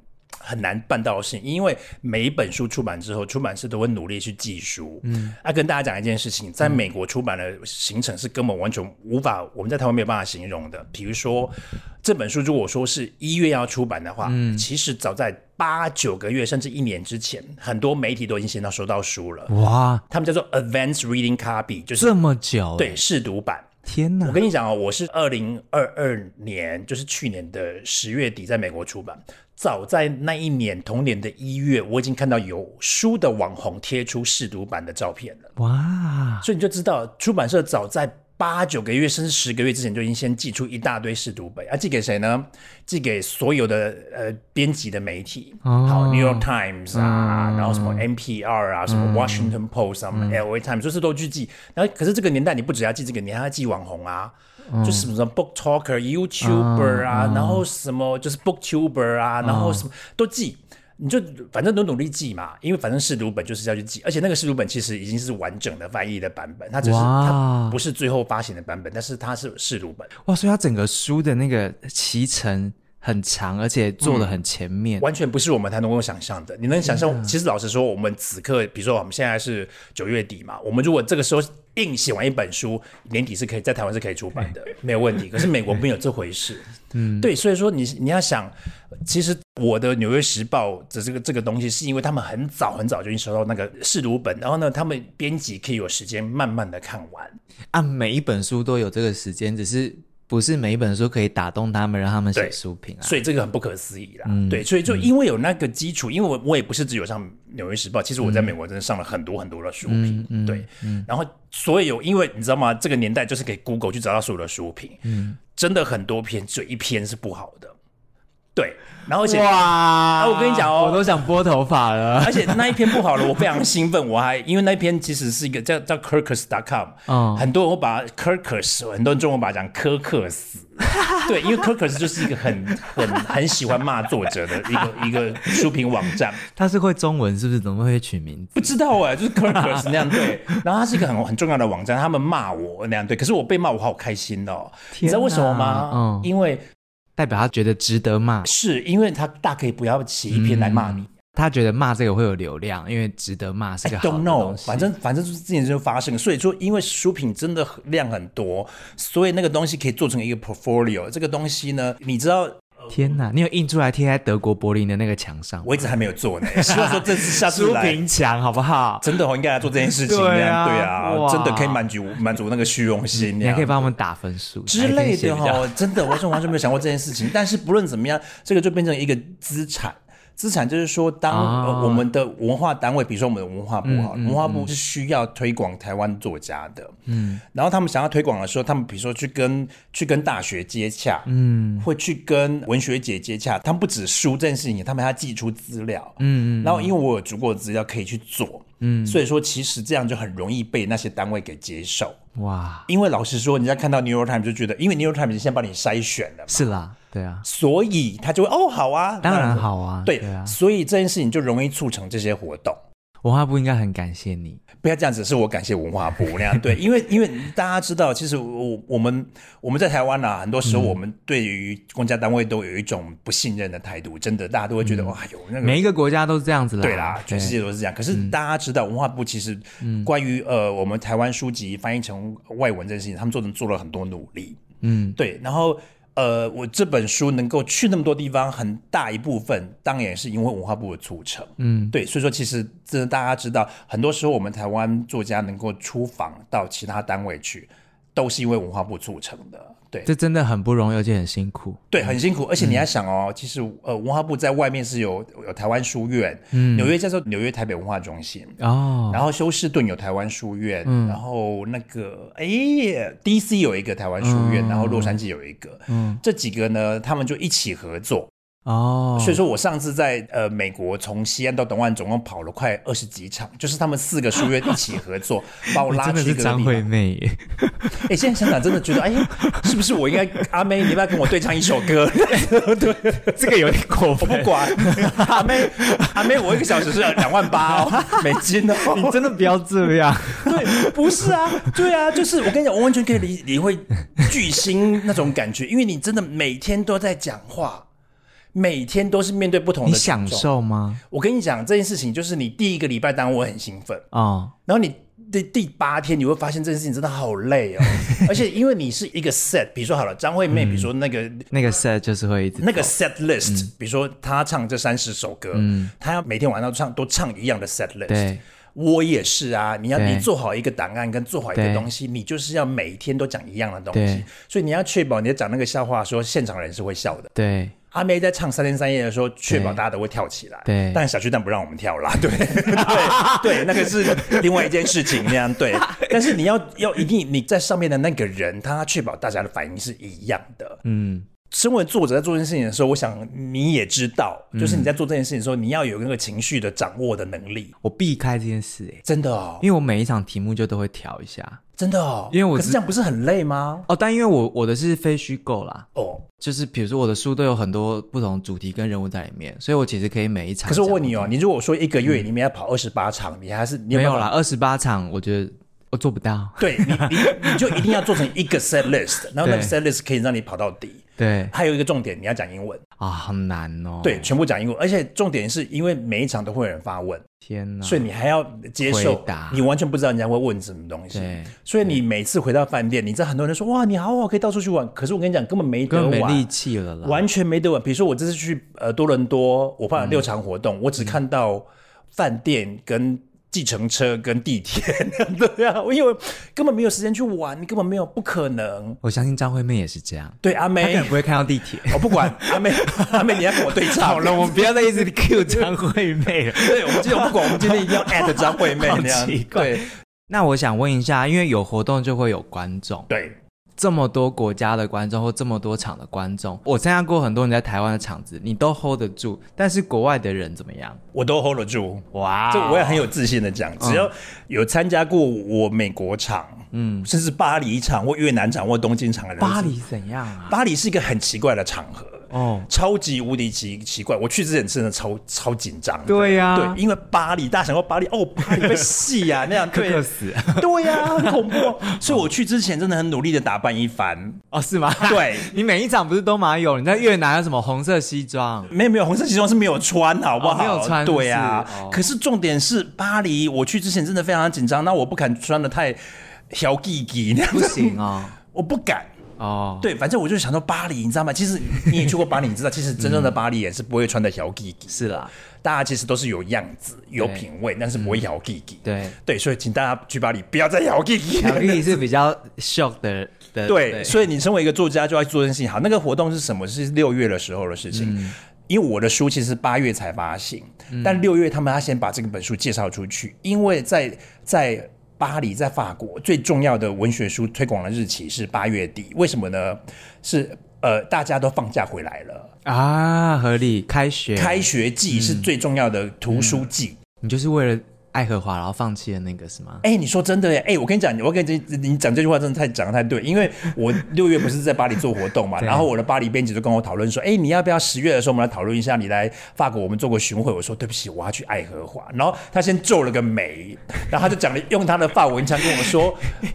[0.59, 5.01] 难办到的事情，因为每一本书出版之后，出版社都会努力去寄书。
[5.05, 10.85] 嗯，要、啊、跟大家讲一件事情，在美国出版的行程是根本完全无法，我们在台湾没有办法形容的。
[10.90, 11.51] 比如说，
[12.03, 19.47] 这本书如果说是一月要出版的话，嗯，其实早在八九个月甚至一年之前，很多媒体都已经先到收到书了。
[19.49, 23.62] 哇，他们叫做 Advanced Reading Copy，就是这么久，对，试读版。
[23.90, 24.26] 天哪！
[24.29, 29.20] 我跟你讲哦，我是二零二二年，就是去年的十月底在美国出版。
[29.57, 35.50] 早在那一年同年的一月，我已经看到有书的网红贴出试读版的照片了。
[35.57, 36.40] 哇！
[36.40, 38.07] 所以你就知道出版社早在
[38.40, 42.46] 八九个月甚至十个月之前就已经先寄出一大堆试读本，啊，寄给谁呢？
[42.87, 51.50] 寄给所有的呃编辑的媒体，哦、好，New York Times 啊，嗯、然后什么 NPR 啊，嗯、什么 Washington Post 啊，嗯、LA Times，就是都去寄。
[51.74, 54.33] 然后可是这个年代你不只要寄这个，你还要寄网红啊。
[54.85, 60.57] 就是什么 book talker、YouTuber 啊，然后什么就是 booktuber 啊，然后什么都寄，
[61.02, 70.06] 你就反正都努力记嘛，因为反正试读本就是要去记，而且那个试读本其实已经是完整的翻译的版本，它只是它不是最后发行的版本，但是它是试读本。
[70.26, 76.56] 哇，所以它整个书的那个期程很长，而且做的很前面，完全不是我们才能够想象的。
[76.58, 77.24] 你能想象？
[77.24, 81.42] 其实老实说，我们此刻，比如说我们现在是九月底嘛，我们如果这个时候。
[81.76, 85.28] 硬写完一本书，年底是可以在台湾是可以出版的，没有问题。
[85.28, 86.60] 可是美国没有这回事，
[86.94, 88.50] 嗯，对，所以说你你要想，
[89.04, 97.30] 其实我的《纽约时报》的这个这个东西，是因为他们很早很早就已经收到那个试读本，然后呢，他们编辑可以有时间慢慢的看完。
[97.70, 99.96] 啊，每一本书都有这个时间，只是。
[100.30, 104.26] 不是每一本书可以打动他们，让他们写书评啊，所以这个很不可思议啦。
[104.28, 110.46] 嗯、对，所以就因为有那个基础，嗯、因为我我也不是只有上《纽约时报》，其实我在美国真的上了很多很多的书评。
[110.46, 112.72] 对，嗯、然后所以有，因为你知道吗？
[112.72, 117.68] 这个年代就是给 Google 去找到所有的书评，嗯，真的很多篇，只有一篇是不好的。
[118.54, 118.74] 对，
[119.06, 122.22] 然后而且哇，啊、我跟你讲哦，我都想拨头发了。
[122.24, 130.58] 而且那一篇不好了，我非常兴奋，我还因为那一篇其实是一个叫叫 Kirkus.com，嗯，很多人会把 Kirkus，很多人中文把它讲柯克斯，
[131.28, 136.34] 对，因为 Kirkus 就是一个很很很喜欢骂作者的一个 一个书评网站。
[136.56, 137.60] 他是会中文是不是？
[137.60, 138.48] 怎么会取名字？
[138.52, 140.44] 不知道哎，就是 Kirkus 那样对。
[140.64, 144.70] 然后它是一个很很重要的网站，他们骂我那样对，可是我被骂我好开心哦。
[144.98, 145.90] 你知道为什么吗？
[145.94, 146.60] 嗯，因为。
[147.14, 154.27] 代表他觉得值得骂，是因为他大可以不要写一篇来骂你，嗯，他觉得骂这个会有流量，因为值得骂是个好东西。
[154.27, 161.09] I don't know，反正反正就是之前就发生，所以说因为书品真的量很多，所以那个东西可以做成一个 portfolio。
[161.11, 162.49] 这个东西呢，你知道。
[162.90, 163.31] 天哪！
[163.33, 165.62] 你有印出来贴在德国柏林的那个墙上？
[165.64, 166.48] 我一直还没有做呢。
[166.61, 168.98] 希望说这次下次来书评墙好不好？
[169.00, 170.18] 真的，我应该来做这件事情。
[170.18, 173.38] 对啊，对啊，真的可以满足满足那个虚荣心。
[173.38, 175.70] 你还可以帮我们打分数之类的哦。
[175.76, 177.31] 真的，我完全完全没有想过这件事情。
[177.33, 179.94] 但是不论怎么样，这个就变成一个资产。
[180.40, 206.97] 资产就是说，当我们的文化单位，比如说我们的文化部哈，文化部是需要推广台湾作家的，嗯，然后他们想要推广的时候，他们比如说去跟去跟大学接洽，嗯，会去跟文学姐接洽，他们不止书这件事情，他们还要寄出资料，嗯，然后因为我有足够的资料可以去做，嗯，所以说其实这样就很容易被那些单位给接受，哇，因为老实说，人家看到 New York Times 就觉得，因为 New York Times 先帮你筛选了，是啦。
[207.12, 212.73] 对啊，所以他就会哦，好啊，当然好啊，对，对啊，所以这件事情就容易促成这些活动。
[213.22, 216.59] 文化部应该很感谢你，不要这样子，是我感谢文化部那样。
[216.59, 219.26] 对，因 为因为大家知道，其实我我们
[219.61, 227.92] 我们在台湾啊，很多时候我们对于公家单位都有一种不信任的态度，真的，大家都会觉得、嗯、哇，有那个每一个国家都是这样子啦，对啦，全世界都是这样。
[227.94, 229.59] 可是大家知道，文化部其实
[230.04, 234.56] 关于、嗯、呃我们台湾书籍翻译成外文这件事情，他们做成做了很多努力。
[234.80, 235.78] 嗯，对，然后。
[236.14, 241.46] 呃，我这本书能够去那么多地方，很大一部分当然也是因为文化部的促成。
[241.57, 247.68] 嗯，对，所以说其实这大家知道，很多时候我们台湾作家能够出访到其他单位去，
[248.12, 249.75] 都是因为文化部促成的。
[249.90, 251.74] 对，这真的很不容易，而且很辛苦。
[251.90, 262.44] 对，很辛苦，而且你要想哦，嗯、其实呃，文化部在外面是有有台湾书院，嗯，纽约叫做纽约台北文化中心哦，然后休斯顿有台湾书院，嗯，然后那个哎
[263.24, 268.29] ，DC 有一个台湾书院，嗯、然后洛杉矶有一个，嗯，这几个呢，他们就一起合作。
[268.64, 275.42] 哦，所以说我上次在呃美国从西安到东岸总共跑了快二十几场，就是他们四个书院一起合作，
[275.75, 276.59] 把我拉去一个地方。
[276.59, 277.18] 张惠妹，
[278.11, 279.11] 哎，现在想想真的觉得，哎，
[279.64, 282.07] 是不是我应该阿妹，你要不要跟我对唱一首歌？
[282.79, 282.94] 对，
[283.35, 284.29] 这个有点过分。
[284.29, 284.68] 我不管，
[285.16, 285.70] 阿妹，
[286.14, 288.75] 阿妹，我一个小时是两万八哦，美金哦。
[288.94, 290.14] 你真的不要这样。
[290.44, 293.79] 对，不是啊，对啊，就是我跟你讲，我完全可以理理会
[294.31, 297.83] 巨星那种感觉，因为你真的每天都在讲话。
[298.52, 300.98] 每天都是面对不同的，你享受吗？
[301.10, 304.94] 我跟你讲这件事情，就是你第一个礼拜当我很兴奋啊，哦、然后你
[305.30, 307.84] 第第八天你会发现这件事情真的好累哦，
[308.28, 318.40] 而且因为你是一个 set，比如说好了，张惠妹，嗯、比如说那个那个 set 就是会那个 set list，、嗯、比如说她唱这三十首歌，嗯，她要每天晚上唱都唱一样的 set list，对，
[318.72, 327.70] 我也是啊，你要你做好一个档案跟做好一个东西，你就是要每天都讲一样的东西，所以你要确保你要讲那个笑话，说现场人是会笑的，对。
[327.90, 330.61] 阿妹在唱三天三夜的时候，确保大家都会跳起来。
[330.64, 332.12] 对，但小巨蛋不让我们跳啦。
[332.22, 332.31] 对，
[333.42, 335.53] 对，对，那个是另外一件事情那样。
[335.55, 335.74] 对，
[336.11, 340.79] 但是你要要一定你在上面的那个人，他确保大家的反应是一样的。
[340.85, 347.74] 嗯，身为作者在做这件事情的时候，我想你也知道，就是你在做这件事情的时候，你要有那个情绪的掌握的能力。
[347.82, 351.60] 我避开这件事，哎，真的哦，因为我每一场题目就都会调一下。
[351.76, 353.82] 真的哦，因为我可是这样不是很累吗？
[353.88, 360.68] 哦，但因为我我的是非虚构啦，哦，就是比如说我的书都有很多不同主题跟人物在里面，所以我其实可以每一场。
[360.68, 364.26] 可是我问你哦，你如果说一个月里面要跑二十八场，嗯、你还是没有啦？
[364.28, 365.50] 二十八场，我觉得
[365.90, 366.48] 我做不到。
[366.59, 370.94] 对你，你你就一定要做成一个 set list，然后那个 set list 可以让你跑到底。
[371.16, 374.00] 对，还有一个重点，你要讲英文啊，很难哦。
[374.03, 379.22] 对，全部讲英文，而且重点是因为每一场都会有人发问，天哪，所以你还要接受，
[379.53, 381.18] 你完全不知道人家会问什么东西。
[381.18, 387.83] 对，所以你每次回到饭店，你知道很多人说哇，你好好，可以到处去玩，可是我跟你讲，根本没得玩，没力气了啦，完全没得玩。
[387.83, 391.62] 比如说我这次去呃多伦多，我办了六场活动，嗯、我只看到
[392.09, 393.20] 饭店跟。
[393.50, 394.82] 计程车跟地铁，
[395.56, 396.16] 对啊，因为
[396.54, 398.96] 根本没有时间去玩，你根本没有，不可能。
[399.00, 400.32] 我相信张惠妹也是这样。
[400.40, 401.80] 对，阿妹，她不会看到地铁。
[401.92, 402.72] 我不管，阿妹，
[403.10, 404.08] 阿妹，你要跟我对唱。
[404.08, 406.52] 好了，我们不要再一直 cue 张惠妹了。
[406.68, 408.88] 对，我们今天不管，我们今天一定要 at 张惠妹。
[408.88, 409.62] 好奇怪。
[409.64, 409.80] 对，
[410.28, 413.04] 那我想问一下，因为有活动就会有观众。
[413.08, 413.32] 对。
[413.81, 419.40] 这么多国家的观众或这么多场的观众，我参加过很多人在台湾的场子，你都 hold 得住。
[419.57, 420.95] 但是国外的人怎么样？
[421.12, 421.99] 我都 hold 得住。
[422.12, 424.07] 哇，这我也很有自信的讲，只要
[424.49, 430.47] 有参加过我美国场，嗯，甚至巴黎场或越南场或东京场的人，巴黎怎样啊？
[430.51, 432.07] 巴黎是一个很奇怪的场合。
[432.31, 434.16] 哦，超级无敌奇奇怪！
[434.16, 436.01] 我去之前真的超超紧张。
[436.07, 440.33] 对呀，对，因为巴黎，大家想过巴黎哦，巴黎被戏呀 那样，客客死。
[440.61, 441.59] 对呀，很恐怖。
[442.01, 444.33] 所以我去之前真的很努力的打扮一番。
[444.51, 444.95] 哦，是吗？
[445.09, 446.79] 对， 你每一场不是都马有？
[446.79, 448.64] 你在越南有什么红色西装？
[448.71, 450.59] 没有没有，红色西装是没有穿，好不好？
[450.59, 451.05] 没有穿。
[451.05, 455.95] 对呀，可是重点是巴黎，我去之前真的非常紧张，那我不敢穿的太
[456.53, 457.53] 小弟弟那样。
[457.53, 459.05] 不行啊，我不敢。
[459.40, 461.33] 哦，对，反正我就想说巴黎，你知道吗？
[461.33, 464.87] 其实你也去过巴黎，你知道，其实真正的巴黎也是不会穿的小弟弟。
[464.87, 465.31] 是啦，
[465.62, 468.79] 大家其实都是有样子、有品味，但是不会小弟弟。
[468.85, 471.40] 对对，所以请大家去巴黎，不要再小弟弟。
[471.40, 473.66] 小弟弟是比较 shock 的的。
[473.66, 475.70] 对，所以你身为一个作家，就要做这件事情。
[475.70, 476.66] 好，那个活动是什么？
[476.66, 478.31] 是六月的时候的事情。
[478.66, 480.62] 因为我的书其实八月才发行，
[481.03, 484.87] 但六月他们要先把这个本书介绍出去，因为在在。
[485.20, 489.78] 巴黎在法国最重要的文学书推广的日期是八月底，为什么呢？
[490.22, 493.83] 是呃，大家都放假回来了啊，合理。
[493.83, 497.78] 开学，开学季是最重要的图书季，嗯嗯、你就是为了。
[498.12, 499.79] 爱荷华，然后放弃了那个是吗？
[499.83, 500.59] 哎、欸，你说真的耶？
[500.61, 510.53] 哎、欸，我跟你讲，我跟你讲，你讲这句话真的太讲的太对，因为我六月不是在巴黎做活动嘛， 然后我的巴黎编辑就跟我讨论说，哎、欸，你要不要十月的时候我们来讨论一下，你来法国我们做过巡回？
[510.53, 512.05] 我说对不起，我要去爱荷华。
[512.12, 513.79] 然后他先皱了个眉，
[514.11, 516.12] 然后他就讲了用他的法文腔跟我说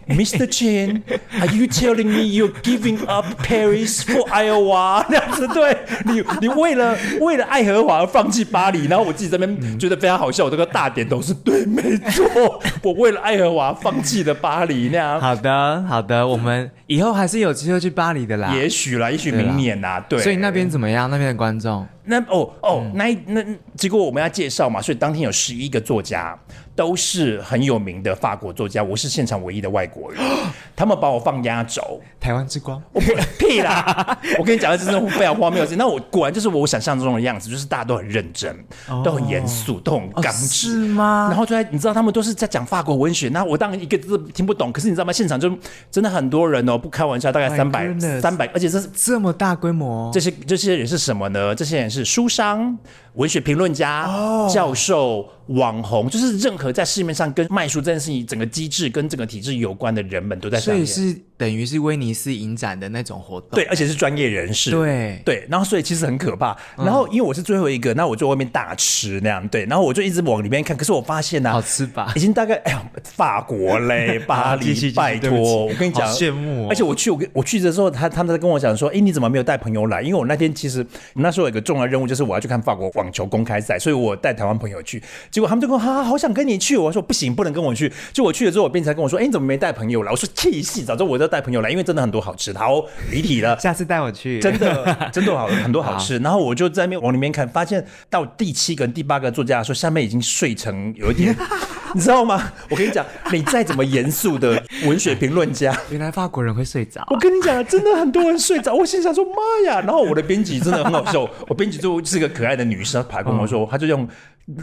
[0.08, 0.46] ，Mr.
[0.46, 5.06] Chen，Are you telling me you're giving up Paris for Iowa？
[5.08, 8.86] 那样子对你，你为了为了爱荷华而放弃巴黎？
[8.88, 11.34] 然后我自己这边觉得非常好笑，我这个大点都是。
[11.46, 15.20] 对，没错，我为了爱荷华放弃了巴黎那样。
[15.20, 18.54] 好的，好的，我们以后还是有机会去巴黎的啦。
[18.54, 20.00] 也许啦，也许明年呐。
[20.08, 21.10] 对，所以那边怎么样？
[21.10, 21.86] 那边的观众？
[22.08, 23.44] 那哦哦，嗯、那那
[23.76, 26.38] 结果我们要介绍嘛，所以当天有十一个作家。
[26.76, 30.22] 都是很有名的法国作家，我是现场唯一的外国人，
[30.76, 33.00] 他们把我放压轴，台湾之光，我
[33.38, 34.18] 屁啦！
[34.38, 38.54] 我跟你讲的真的非常荒谬那我果然就是我想象中的样子，就是大家都很认真，
[38.90, 41.28] 哦、都很严肃，都很刚直，是吗？
[41.30, 45.10] 然后就在你知道他们都是在讲法国文学，那我当然一个字听不懂，可是你知道吗？
[45.10, 45.50] 现场就
[45.90, 47.88] 真的很多人哦，不开玩笑，大概三百
[48.20, 51.54] 三百，而且这是这么大规模，这些这些人是什么呢？
[51.54, 52.76] 这些人是书商。
[53.16, 60.86] 文学评论家、哦、教授、网红，就是任何在市面上跟卖书这件事情整个机制跟整个体制有关的人们都在上面。
[60.86, 63.50] 所以是等于是威尼斯影展的那种活动。
[63.52, 64.70] 对，而且是专业人士。
[64.70, 66.54] 对对，然后所以其实很可怕。
[66.76, 69.46] 然后因为我是最后一个，那我就外面大吃那样。
[69.48, 72.12] 对，然后我就一直往里面看，可是我发现呢、啊，好吃吧？
[72.16, 76.66] 已经大概哎呀，法国嘞， 巴黎，拜托，我跟你讲，羡慕、哦。
[76.68, 80.02] 而且我去，我跟我去的时候，他他们在跟我讲说，哎，你怎么没有带朋友来？
[80.02, 83.78] 因为我那天其实那时候有一个重要任务，就是我要去看法国网球公开赛。
[83.78, 86.76] 所以我带台湾朋友去，结果他们就跟我哈、啊，好想跟你去。
[86.76, 87.92] 我说不行，不能跟我去。
[88.12, 90.10] 就我去了之后，我编辑才跟我说，哎，你怎么没带朋友来？
[90.10, 92.60] 我说气死，早知道我就带朋友来，因为真的很多好吃的。
[92.60, 94.38] 好，离题了，下次带我去。
[94.40, 96.18] 真的， 真的好，很多好吃。
[96.18, 101.36] 好然后我就在那边往里面看，发现到第七个、第八个作家说，下面已经睡成有一点，
[101.94, 102.52] 你知道吗？
[102.70, 107.04] 我跟你讲，你再怎么严肃的文学评论家， 原来法国人会睡着。
[107.10, 108.74] 我跟你讲，真的很多人睡着。
[108.74, 109.80] 我心想说，妈呀！
[109.80, 113.66] 然后我的编辑真的很好笑，我编辑就是个可爱的女生，她跟我说。
[113.66, 114.08] 他就用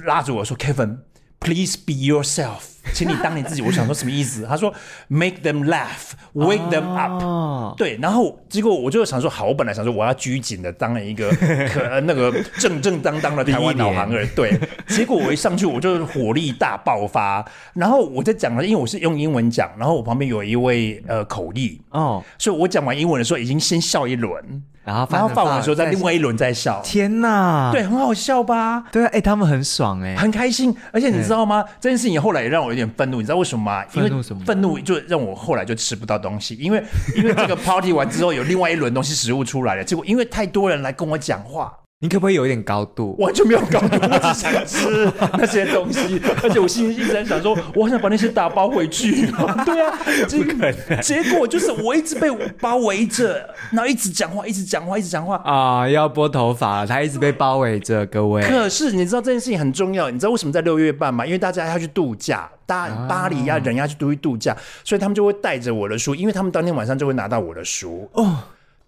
[0.05, 4.45] 拉着我说：“Kevin，please be yourself，请你当你自己。”我想说什么意思？
[4.49, 4.73] 他说
[5.07, 7.23] ：“Make them laugh，wake them up。
[7.23, 14.27] 哦”对，然后结果我就想说：“好，我本来想说我要拘谨的当了一个可 那个正正当当的台湾老行人。
[14.35, 24.63] 对，结果我一上去我就火力大爆发，然后我在讲了，因为我是用英文讲，然后我旁边有一位呃口译哦，所以我讲完英文的时候已经先笑一轮。
[24.85, 26.81] 然后，然后放完的时候，在另外一轮在笑。
[26.83, 28.83] 天哪，对，很好笑吧？
[28.91, 30.75] 对啊，哎，他们很爽哎，很开心。
[30.91, 31.63] 而且你知道吗？
[31.79, 33.85] 这件事情后来也让我有点愤怒，你知道为什么吗？
[33.87, 34.43] 愤怒什么？
[34.45, 36.83] 愤怒就让我后来就吃不到东西，因为
[37.15, 41.71] 因为这个 party 完之后有另外一轮东西食物出来了，结果因为太多人来跟我讲话。
[42.03, 43.15] 你可不可以有一点高度？
[43.17, 49.25] 完全没有高度，我只想吃那些东西，而且我心里一直在想说，我好想把那些打包回去。
[49.63, 55.87] 对啊，这个结果就是我一直被包围着，然后一直讲话，一直讲话，一直讲话啊！
[55.87, 58.43] 要拨头发，他一直被包围着，各位。
[58.43, 61.25] 可是你知道这件事情很重要，你知道为什么在六月半吗？
[61.25, 68.39] 因为大家要去度假，大巴黎呀，人要去度度假，所以他们就会带着我的书，因为他们当天晚上就会拿到我的书哦。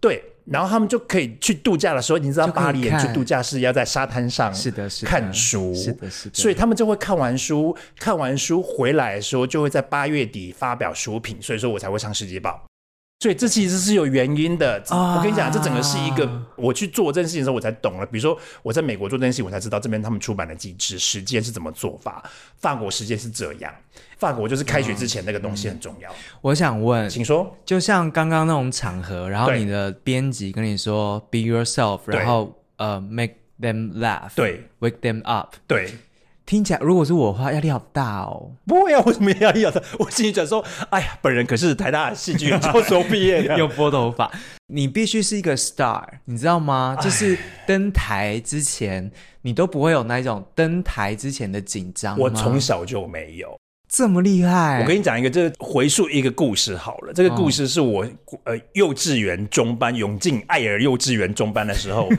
[0.02, 0.22] 对。
[0.46, 12.64] 然后他们就可以去度假的时候，你知道巴黎人去度假是要在沙滩上是的，是看书，是的，是的，所以他们就会看完书，看完书回来的时候，就会在八月底发表书评，所以说我才会上世纪报。
[13.26, 14.80] 所以这其实是有原因的。
[14.92, 18.06] 我跟你讲，这整个是一个我去做这件事情的时候，我才懂了。
[18.06, 22.24] 比如说我在美国做这件事情，我才知道这边他们出版的机制、时间是怎么做法。
[22.60, 23.74] 法国时间是这样，
[24.20, 26.14] 法国就是开学之前那个东西很重要。
[26.40, 27.52] 我想问，请说。
[27.66, 35.96] 就像刚刚那种场合，然后你的编辑跟你说 “be yourself”，然后呃 “make them laugh”，对，“wake them up”，对。
[36.46, 38.52] 听起来，如果是我的话，压力好大哦。
[38.66, 39.82] 不会啊，为什么压力好大？
[40.00, 44.32] 我心里想说，哎呀，本人可是台大戏剧研究所毕业的， 又拨头发。
[44.68, 46.98] 你必须是一个 star，你知道吗？
[47.02, 52.18] 就是登台之前，你都不会有那种登台之前的紧张。
[52.18, 53.58] 我从小就没有。
[53.96, 54.82] 这么厉害！
[54.82, 57.14] 我跟你讲一个，这个回溯一个故事好了。
[57.14, 58.10] 这个故事是我、哦、
[58.44, 62.10] 呃幼稚园中班涌进爱尔幼稚园中班的时候，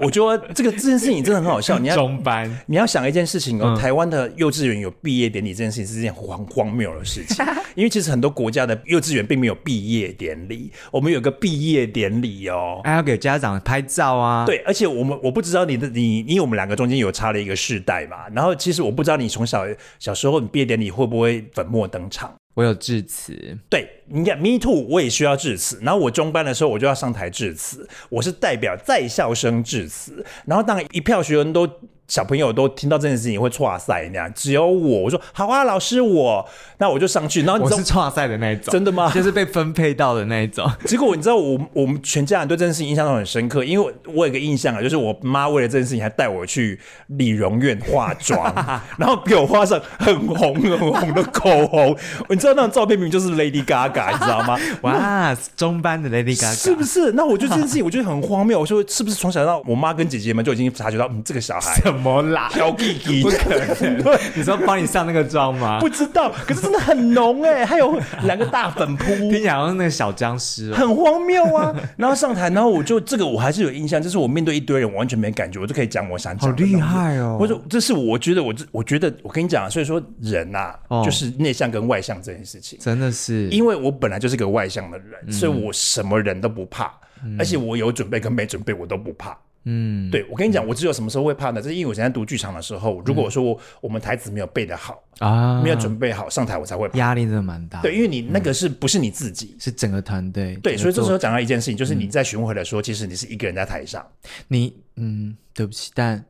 [0.00, 1.78] 我觉得这个这件事情真的很好笑。
[1.78, 14.44] 你要中班，你要想一件事情哦，嗯、台湾的幼稚园有毕业典礼这件事情是件荒荒谬的事情，因为其实很多国家的幼稚园并没有毕业典礼，我们有个毕业典礼哦，还要给家长拍照啊。
[14.44, 19.64] 对，而且我们我不知道你的你，因为我们两个中间有差了一个世代嘛，然后其实我不知道你从小
[20.00, 21.19] 小时候你毕业典礼会不会。
[21.20, 23.58] 会粉墨登场，我有致辞。
[23.68, 25.78] 对，你看，Me too，我也需要致辞。
[25.82, 30.24] 然后我中班的时候，我就要上台致辞，我是代表在校生致辞。
[30.46, 31.68] 然后当一票学生都。
[32.10, 36.44] 小朋友都听到这件事情会剉赛那样，只有我，我说好啊，老师我，
[36.78, 37.44] 那我就上去。
[37.44, 39.12] 然后你我是剉赛的那一种，真的吗？
[39.14, 40.68] 就是被分配到的那一种。
[40.86, 48.52] 结果你知道我，我我们全家人对这件事情印象都很深刻，因为我有个印象啊，就是我妈为了这件事情还带我去理容院化妆，
[48.98, 51.96] 然后给我画上很红很红的口红。
[52.28, 54.58] 你知道那张照片明明就是 Lady Gaga，你知道吗？
[54.82, 57.12] 哇，中班的 Lady Gaga 是不是？
[57.12, 58.58] 那我觉得这件事情我觉得很荒谬。
[58.58, 61.78] 我说是不是从小到我妈跟姐姐们就已经察觉到，嗯，这个小孩。
[61.82, 62.48] 怎么啦？
[62.52, 64.02] 挑弟弟，不可能！
[64.02, 65.78] 对，你说帮你上那个妆吗？
[65.80, 71.74] 不知道，可是真的很浓哎，还有两个大粉扑， 听起来好像那个小僵尸，很荒谬啊！
[71.96, 76.50] 然后上台，然后我就这个我还是有印象，就是我面对一堆人，我完全没感觉，我就可以讲我想讲。
[76.50, 77.36] 好厉害哦！
[77.40, 86.92] 我说这是我觉得我这我觉得我跟你讲，所以说人呐，就是内向跟外向这件事情，真的是，因为我本来就是个外向的人，所以我什么人都不怕，
[87.38, 89.36] 而且我有准备跟没准备我都不怕。
[89.64, 91.60] 嗯，对，我跟你讲，我只有什么时候会怕呢？
[91.60, 96.96] 就是因为我现在读剧场的时候，如果说我，我们台词没有背得好啊，没有准备好上台，我才会怕。
[96.98, 97.82] 压力真的蛮大。
[97.82, 100.56] 对，因为你那个是不是你自己，是整个团队。
[100.62, 104.02] 对，所以这时候讲到一件事情，就是你在巡回的时候，其实你是一个人在台上。
[104.48, 106.24] 你嗯，对不起，但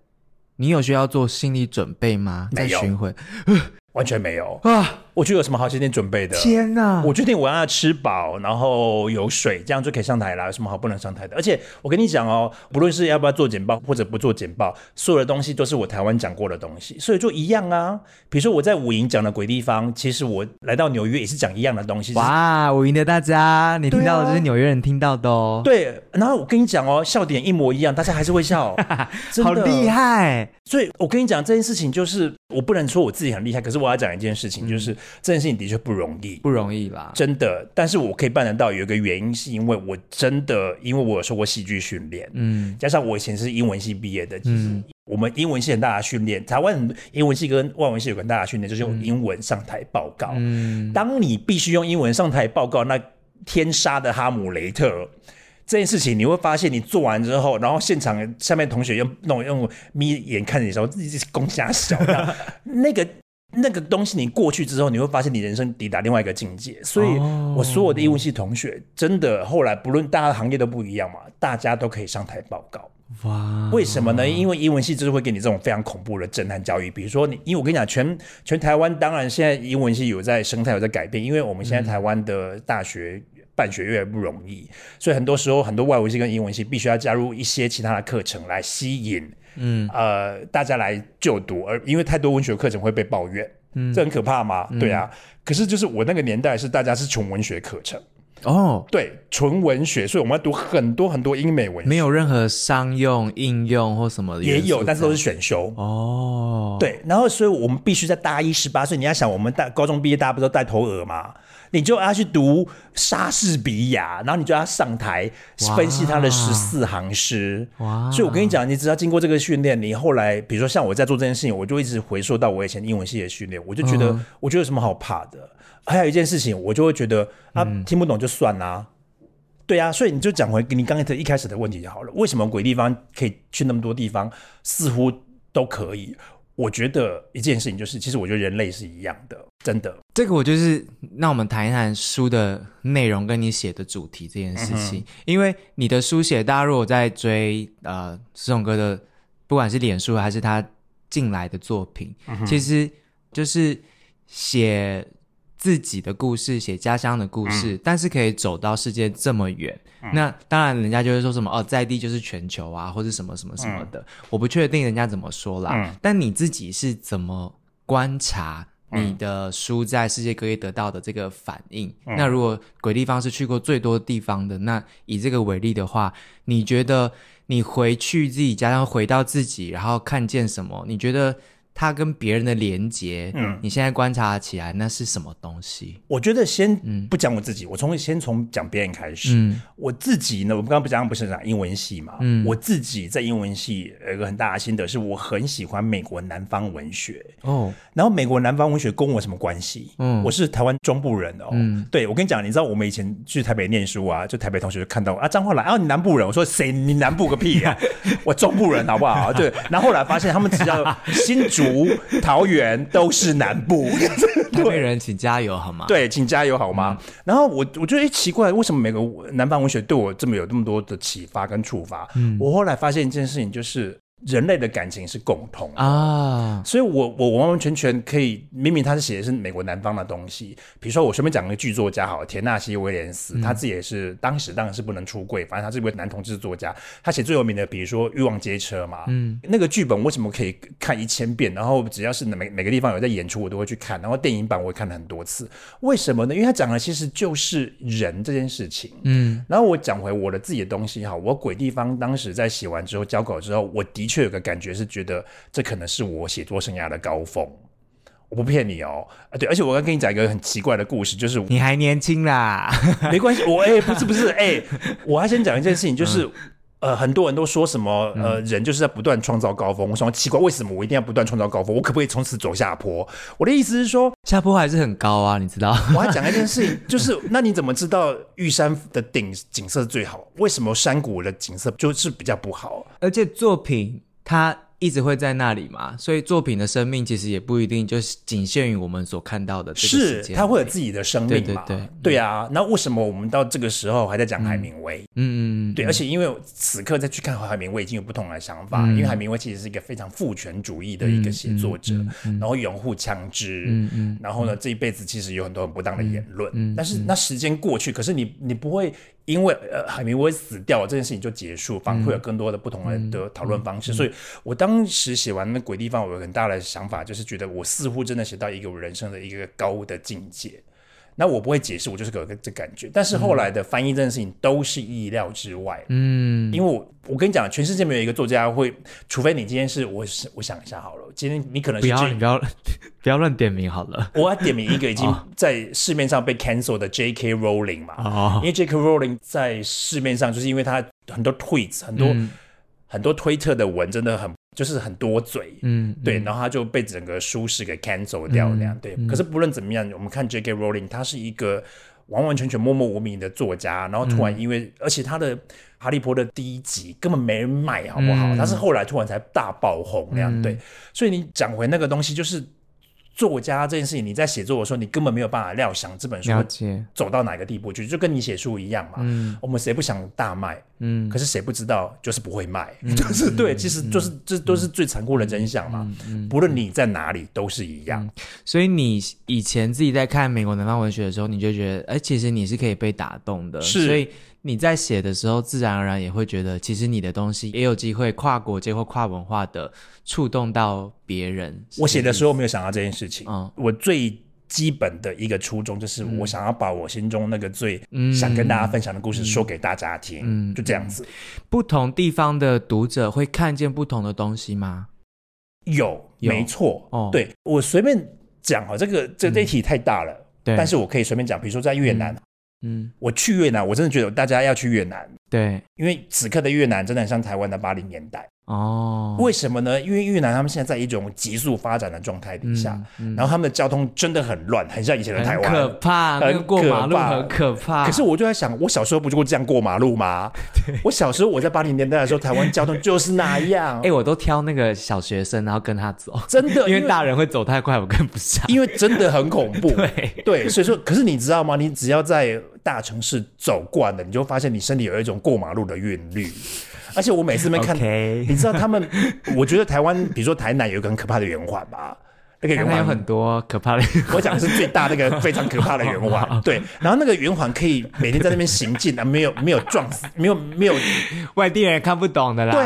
[0.56, 2.48] 你有需要做心理准备吗？
[2.52, 3.14] 在巡回，
[3.94, 5.04] 完全没有啊。
[5.20, 6.34] 我就有什么好今天准备的？
[6.38, 7.02] 天哪！
[7.04, 10.46] 我决定我要吃饱，然后有水，这样就可以上台了。
[10.46, 11.36] 有什么好不能上台的？
[11.36, 18.00] 而且我跟你讲哦，不论是要不要做简报或者不做简报，所有的东西都是我台湾讲过的东西，所以就一样啊。
[18.30, 22.14] 比如说我在武营讲的鬼地方，其实我来到纽约也是讲一样的东西。
[22.14, 25.60] 哇，武营的大家，你听到的就是纽约人听到的哦。
[25.62, 28.74] 对，然后我跟你讲哦，笑点一模一样，大家还是会笑，
[29.44, 30.48] 好厉害。
[30.64, 34.96] 所以我跟你讲这件事情，就是我不能说我自己很厉害，可是我要讲一件事情，就是。
[35.22, 37.66] 这件事情的确不容易，不容易啦，真的。
[37.74, 44.70] 但是我可以办得到，有一个原因是因为我真的，因为我有受过戏剧训练，嗯，加上我以前是英文系毕业的，其实
[45.04, 50.32] 我们英文系很大的训练，台湾英文系跟外文系有很大的训练，就是用英文上台报告。
[50.36, 53.00] 嗯，当你必须用英文上台报告，那
[53.44, 55.08] 天杀的哈姆雷特
[55.66, 63.06] 这件事情，你会发现你做完之后，然后现场下面同学用那种用眯眼看着你的时候，自己是公瞎小的 那个。
[63.52, 66.80] 那个东西你过去之后，你会发现你人生抵达另外一个境界。
[66.84, 67.18] 所以，
[67.56, 72.88] 我所有的英文系同学，真的后来不论大家的行业都不一样嘛，大家都可以上台报告。
[73.24, 73.70] 哇！
[73.72, 74.28] 为什么呢？
[74.28, 76.88] 因为英文系就是会给你这种非常恐怖的震撼教育。
[76.92, 83.20] 比如说你，因为我跟你讲，全全台湾当然现在英文系有在生态有在改变，因为我们现在台湾的大学
[83.56, 84.68] 办学越来越不容易，
[85.00, 89.28] 所以很多时候很多外文系跟英文系必须要加入一些其他的课程来吸引。
[89.56, 94.66] 嗯，呃，大家来就读，而因为太多文学课程会被抱怨，嗯，这很可怕吗？
[94.70, 95.10] 嗯、对啊。
[95.44, 98.00] 可是就是我那个年代是大家是纯文学课程。
[98.44, 105.70] 哦，对，纯文学，所以我们要读很多很多英美文学，没有任何商用、应用或什么的，也有，但是都是选修。
[105.76, 111.34] 哦，对，然后所以我们必须在大一十八岁，你要想，我们大高中毕业，大家不都带头额吗？
[111.70, 115.30] 你就要去读莎士比亚，然后你就要上台
[115.76, 117.66] 分析他的十四行诗。
[117.78, 118.10] 哇！
[118.10, 125.48] 所以我跟你讲，你只要经过这个训练，你后来，比如说像我在做这件事情，我就一直回溯到我以前英文系的训练，我就觉得，嗯、我觉得有什么好怕的？
[125.86, 128.86] 还有一件事情，我就会觉得啊，听不懂就算啦。
[129.20, 129.26] 嗯、
[129.66, 132.12] 对啊，所以你就讲回你刚才一开始的问题就好了。
[132.14, 134.30] 为什么鬼地方可以去那么多地方，
[134.62, 135.12] 似乎
[135.52, 136.16] 都可以？
[136.60, 139.96] 我觉得一件事情就是，其实我觉得人类是一样的，真的。
[140.12, 145.00] 这个我就是，那我们谈一谈书的内容跟你写的主题这件事情。
[145.00, 149.00] 嗯、因为你的书写，大家如果在追呃施宏哥的，
[149.46, 150.62] 不管是脸书还是他
[151.08, 152.90] 近来的作品，嗯、其实
[153.32, 153.80] 就是
[154.26, 155.06] 写。
[155.60, 165.72] 自己的故事，写家乡的故事，嗯、但是可以走到世界这么远，嗯、那当然人家就会说什么哦，在地就是全球啊，或者什么什么什么的，嗯、我不确定人家怎么说啦。
[165.74, 167.54] 嗯、但你自己是怎么
[167.84, 171.94] 观察你的书在世界各地得到的这个反应？
[172.06, 176.10] 嗯、那如果鬼地方是去过最多地方的，那以这个为例的话，
[176.46, 177.12] 你觉得
[177.48, 180.86] 你回去自己家乡，回到自己，然后看见什么？
[180.88, 181.36] 你觉得？
[181.74, 185.98] 他跟别人的连接，嗯，你现在观察起来，那是什么东西？
[186.06, 186.76] 我觉得先
[187.08, 189.30] 不讲我自己，嗯、我从先从讲别人开始。
[189.34, 192.14] 嗯，我自己呢，我们刚刚不讲不是讲英文系嘛？
[192.20, 197.24] 嗯，我自己在英文系有一个很大的心得，是我很喜欢美国南方文学。
[197.42, 199.92] 哦，然后美国南方文学跟我什么关系？
[199.98, 201.48] 嗯，我是台湾中部人哦。
[201.52, 206.26] 嗯，对，我跟你讲，你知道我们以前去台北念书啊，就台北同学就看到啊，张浩来啊，你南部人？
[206.26, 206.70] 我说谁？
[206.70, 207.74] 你南部个屁啊！
[208.24, 209.32] 我中部人好不好？
[209.32, 211.59] 对，然后后来发现他们只要新竹。
[212.22, 213.88] 桃园都是南部，
[214.52, 215.86] 台北人请加油好吗？
[215.88, 216.96] 对，请加油好吗？
[217.00, 219.00] 嗯、然后我我觉得奇怪，为什么每个
[219.32, 222.08] 南方文学对我这么有这么多的启发跟触发？
[222.16, 223.98] 嗯，我后来发现一件事情，就是。
[224.26, 241.54] 人类的感情是共通啊，所以我我完完全全可以，明明他是写的是美国南方的东西，比如说我随便讲个剧作家好了，田纳西威廉斯，嗯、他自己也是当时当然是不能出柜，反正他是一位男同志作家，他写最有名的，比如说《欲望街车》嘛，嗯，那个剧本为什么可以看一千遍？
[241.54, 245.48] 然后只要是每每个地方有在演出，我都会去看，然后电影版我也看了很多次，
[245.80, 246.34] 为什么呢？
[246.34, 254.09] 因为他讲的其实就是人这件事情，嗯，然后我讲回我的自己的东西哈，我鬼地方当时在写完之后交稿之后，我的。
[254.10, 257.48] 却有个感觉是觉得这可能是我写作生涯的高峰，
[258.28, 262.70] 我不骗你哦，啊对，而且我刚跟你讲一个很奇怪的故事，就是你还年轻啦，
[263.10, 264.64] 没关系，我哎、欸、不是不是哎、欸，
[265.06, 266.32] 我要先讲一件事情，就是、嗯、
[266.80, 273.06] 呃很多人都说什么呃人就是在不断创造高峰，我想奇怪为什么我一定要不断创造高峰，我可不可以从此走下坡？
[273.38, 275.70] 我的意思是说下坡还是很高啊，你知道？
[275.94, 280.26] 我还讲一件事情，就是那你怎么知道玉山的顶景色最好？
[280.36, 282.84] 为什么山谷的景色就是比较不好？
[283.00, 284.02] 而且作品。
[284.22, 290.22] 它一直会在那里嘛，所以作品的生命其实也不一定就是仅限于我们所看到的这个。
[290.22, 291.64] 是，它会有自己的生命嘛？
[291.66, 292.48] 对对对，对啊。
[292.50, 295.04] 那为什么我们到这个时候还在讲海明威？
[295.16, 295.84] 嗯对。
[295.84, 298.86] 而且因为此刻再去看海明威，已经有不同的想法。
[298.86, 303.86] 嗯、因为海明威其实是一个非常父权主义的一个写作者，然后拥护枪支，
[304.18, 306.74] 然后呢，这一辈子其实有很多很不当的言论。
[306.74, 308.92] 但是那时间过去，可是你你不会。
[309.30, 313.92] 因为呃，海明威死掉了，这件事情就结束，反而会有更多的不同的的讨论方式。
[313.92, 314.12] 嗯嗯嗯、所以
[314.42, 320.60] 我当时写完那鬼地方，我有很大的想法，就是觉得我似乎真的写到一个我人生的一个高的境界。
[321.20, 322.90] 那我不会解释，我就是有个这感觉。
[322.90, 325.78] 但是后来的翻译这件事情都是意料之外。
[325.88, 328.74] 嗯，因为我我跟你讲，全世界没有一个作家会，
[329.06, 330.02] 除非你今天是我，
[330.34, 332.40] 我想一下好了，今天你可能是不要你不要
[333.04, 334.10] 不要乱点名好了。
[334.14, 337.34] 我要点名一个已经在市面上被 cancel 的 J.K.
[337.34, 338.74] Rowling 嘛，哦、因为 J.K.
[338.74, 342.30] Rowling 在市面上就是因为他很多 tweets 很多、嗯、
[342.90, 344.30] 很多推特的文真的很。
[344.56, 348.96] 就是很多嘴，嗯，对，然后他就被整个舒适给 cancel 掉那样，嗯、对。
[348.98, 350.52] 嗯、可是不论怎么样，我们看 J.K.
[350.52, 351.62] Rowling，他是一个
[352.08, 355.36] 完完全全默默无名的作家，然后突然因为，嗯、而且他的
[355.78, 358.34] 《哈利波特》第一集根本没人买，好不好？
[358.34, 360.58] 他、嗯、是后来突然才大爆红那样，嗯、对。
[360.92, 362.44] 所以你讲回那个东西，就是。
[363.14, 366.30] 作家这件事情，你在写作的时候，你根本没有办法料想这本书
[366.94, 368.98] 走到哪个地步去，就跟你写书一样嘛。
[369.00, 370.62] 嗯，我们谁不想大卖？
[370.78, 375.86] 嗯，可是谁不知道就是不会卖，就是对，其实就是这都是最残酷的真相嘛。
[376.30, 378.08] 不论你在哪里都是一样。
[378.44, 383.60] 所以你以前自己在看美国南方文学的时候，你就觉得，哎，其实你是可以被打动的。
[383.60, 384.08] 是，所以
[384.42, 389.70] 你在写的时候，自然而然也会觉得，其实你的东西也有机会跨国界或跨文化的
[390.04, 391.64] 触动到别人。
[391.78, 393.26] 我写的时候没有想到这件事情。
[393.28, 394.18] 嗯，我最
[394.48, 397.80] 基本的一个初衷就是，我想要把我心中那个最
[398.12, 400.20] 想跟大家分享的故事说给大家听。
[400.24, 401.06] 嗯，就这样子。
[401.48, 404.88] 不同地方的读者会看见不同的东西吗？
[405.66, 406.88] 有，有没错。
[406.90, 408.08] 哦，对，我随便
[408.40, 410.16] 讲哈，这个这这一题太大了。
[410.42, 412.14] 对，但是我可以随便讲，比如说在越南。
[412.14, 412.22] 嗯，
[412.98, 415.08] 我去越南，我真的觉得大家要去越南。
[415.30, 418.28] 对，因为此刻的越南真的很像台湾的八零年代。
[418.50, 419.80] 哦，为什么呢？
[419.80, 427.86] 因为越南他们现在在一种急速发展的状态底下，嗯嗯、然后他们的交通真的很乱，很像以前的台湾，可怕，很可怕，那个过马路很可怕。
[427.86, 430.28] 可是我就在想，我小时候不就这样过马路吗？
[430.66, 433.76] 对 我小时候我在八零年代的时候，台湾交通就是那样。
[433.82, 438.44] 哎、欸，我都挑那个小学生，然后跟他走，真的， 因为大人会走太快，我跟不上。
[438.48, 439.70] 因为真的很恐怖。
[439.70, 441.54] 对对，所以说，可是你知道吗？
[441.54, 446.26] 你只要在大城市走惯了，你就发现你身体有一种过马路的韵律。
[446.94, 448.88] 而且我每次没看.你知道他们，
[449.36, 451.96] 我觉得台湾，比如说台南有一个很可怕的圆环吧。
[452.42, 453.82] 那个圆环有很多可怕的，
[454.14, 456.40] 我讲的是最大那个 非常可怕的圆环。
[456.42, 460.74] 对，然后那个圆环可以每天在那边行进啊，没有没有撞死，没有没有
[461.34, 462.52] 外地人看不懂的啦。
[462.52, 462.62] 对，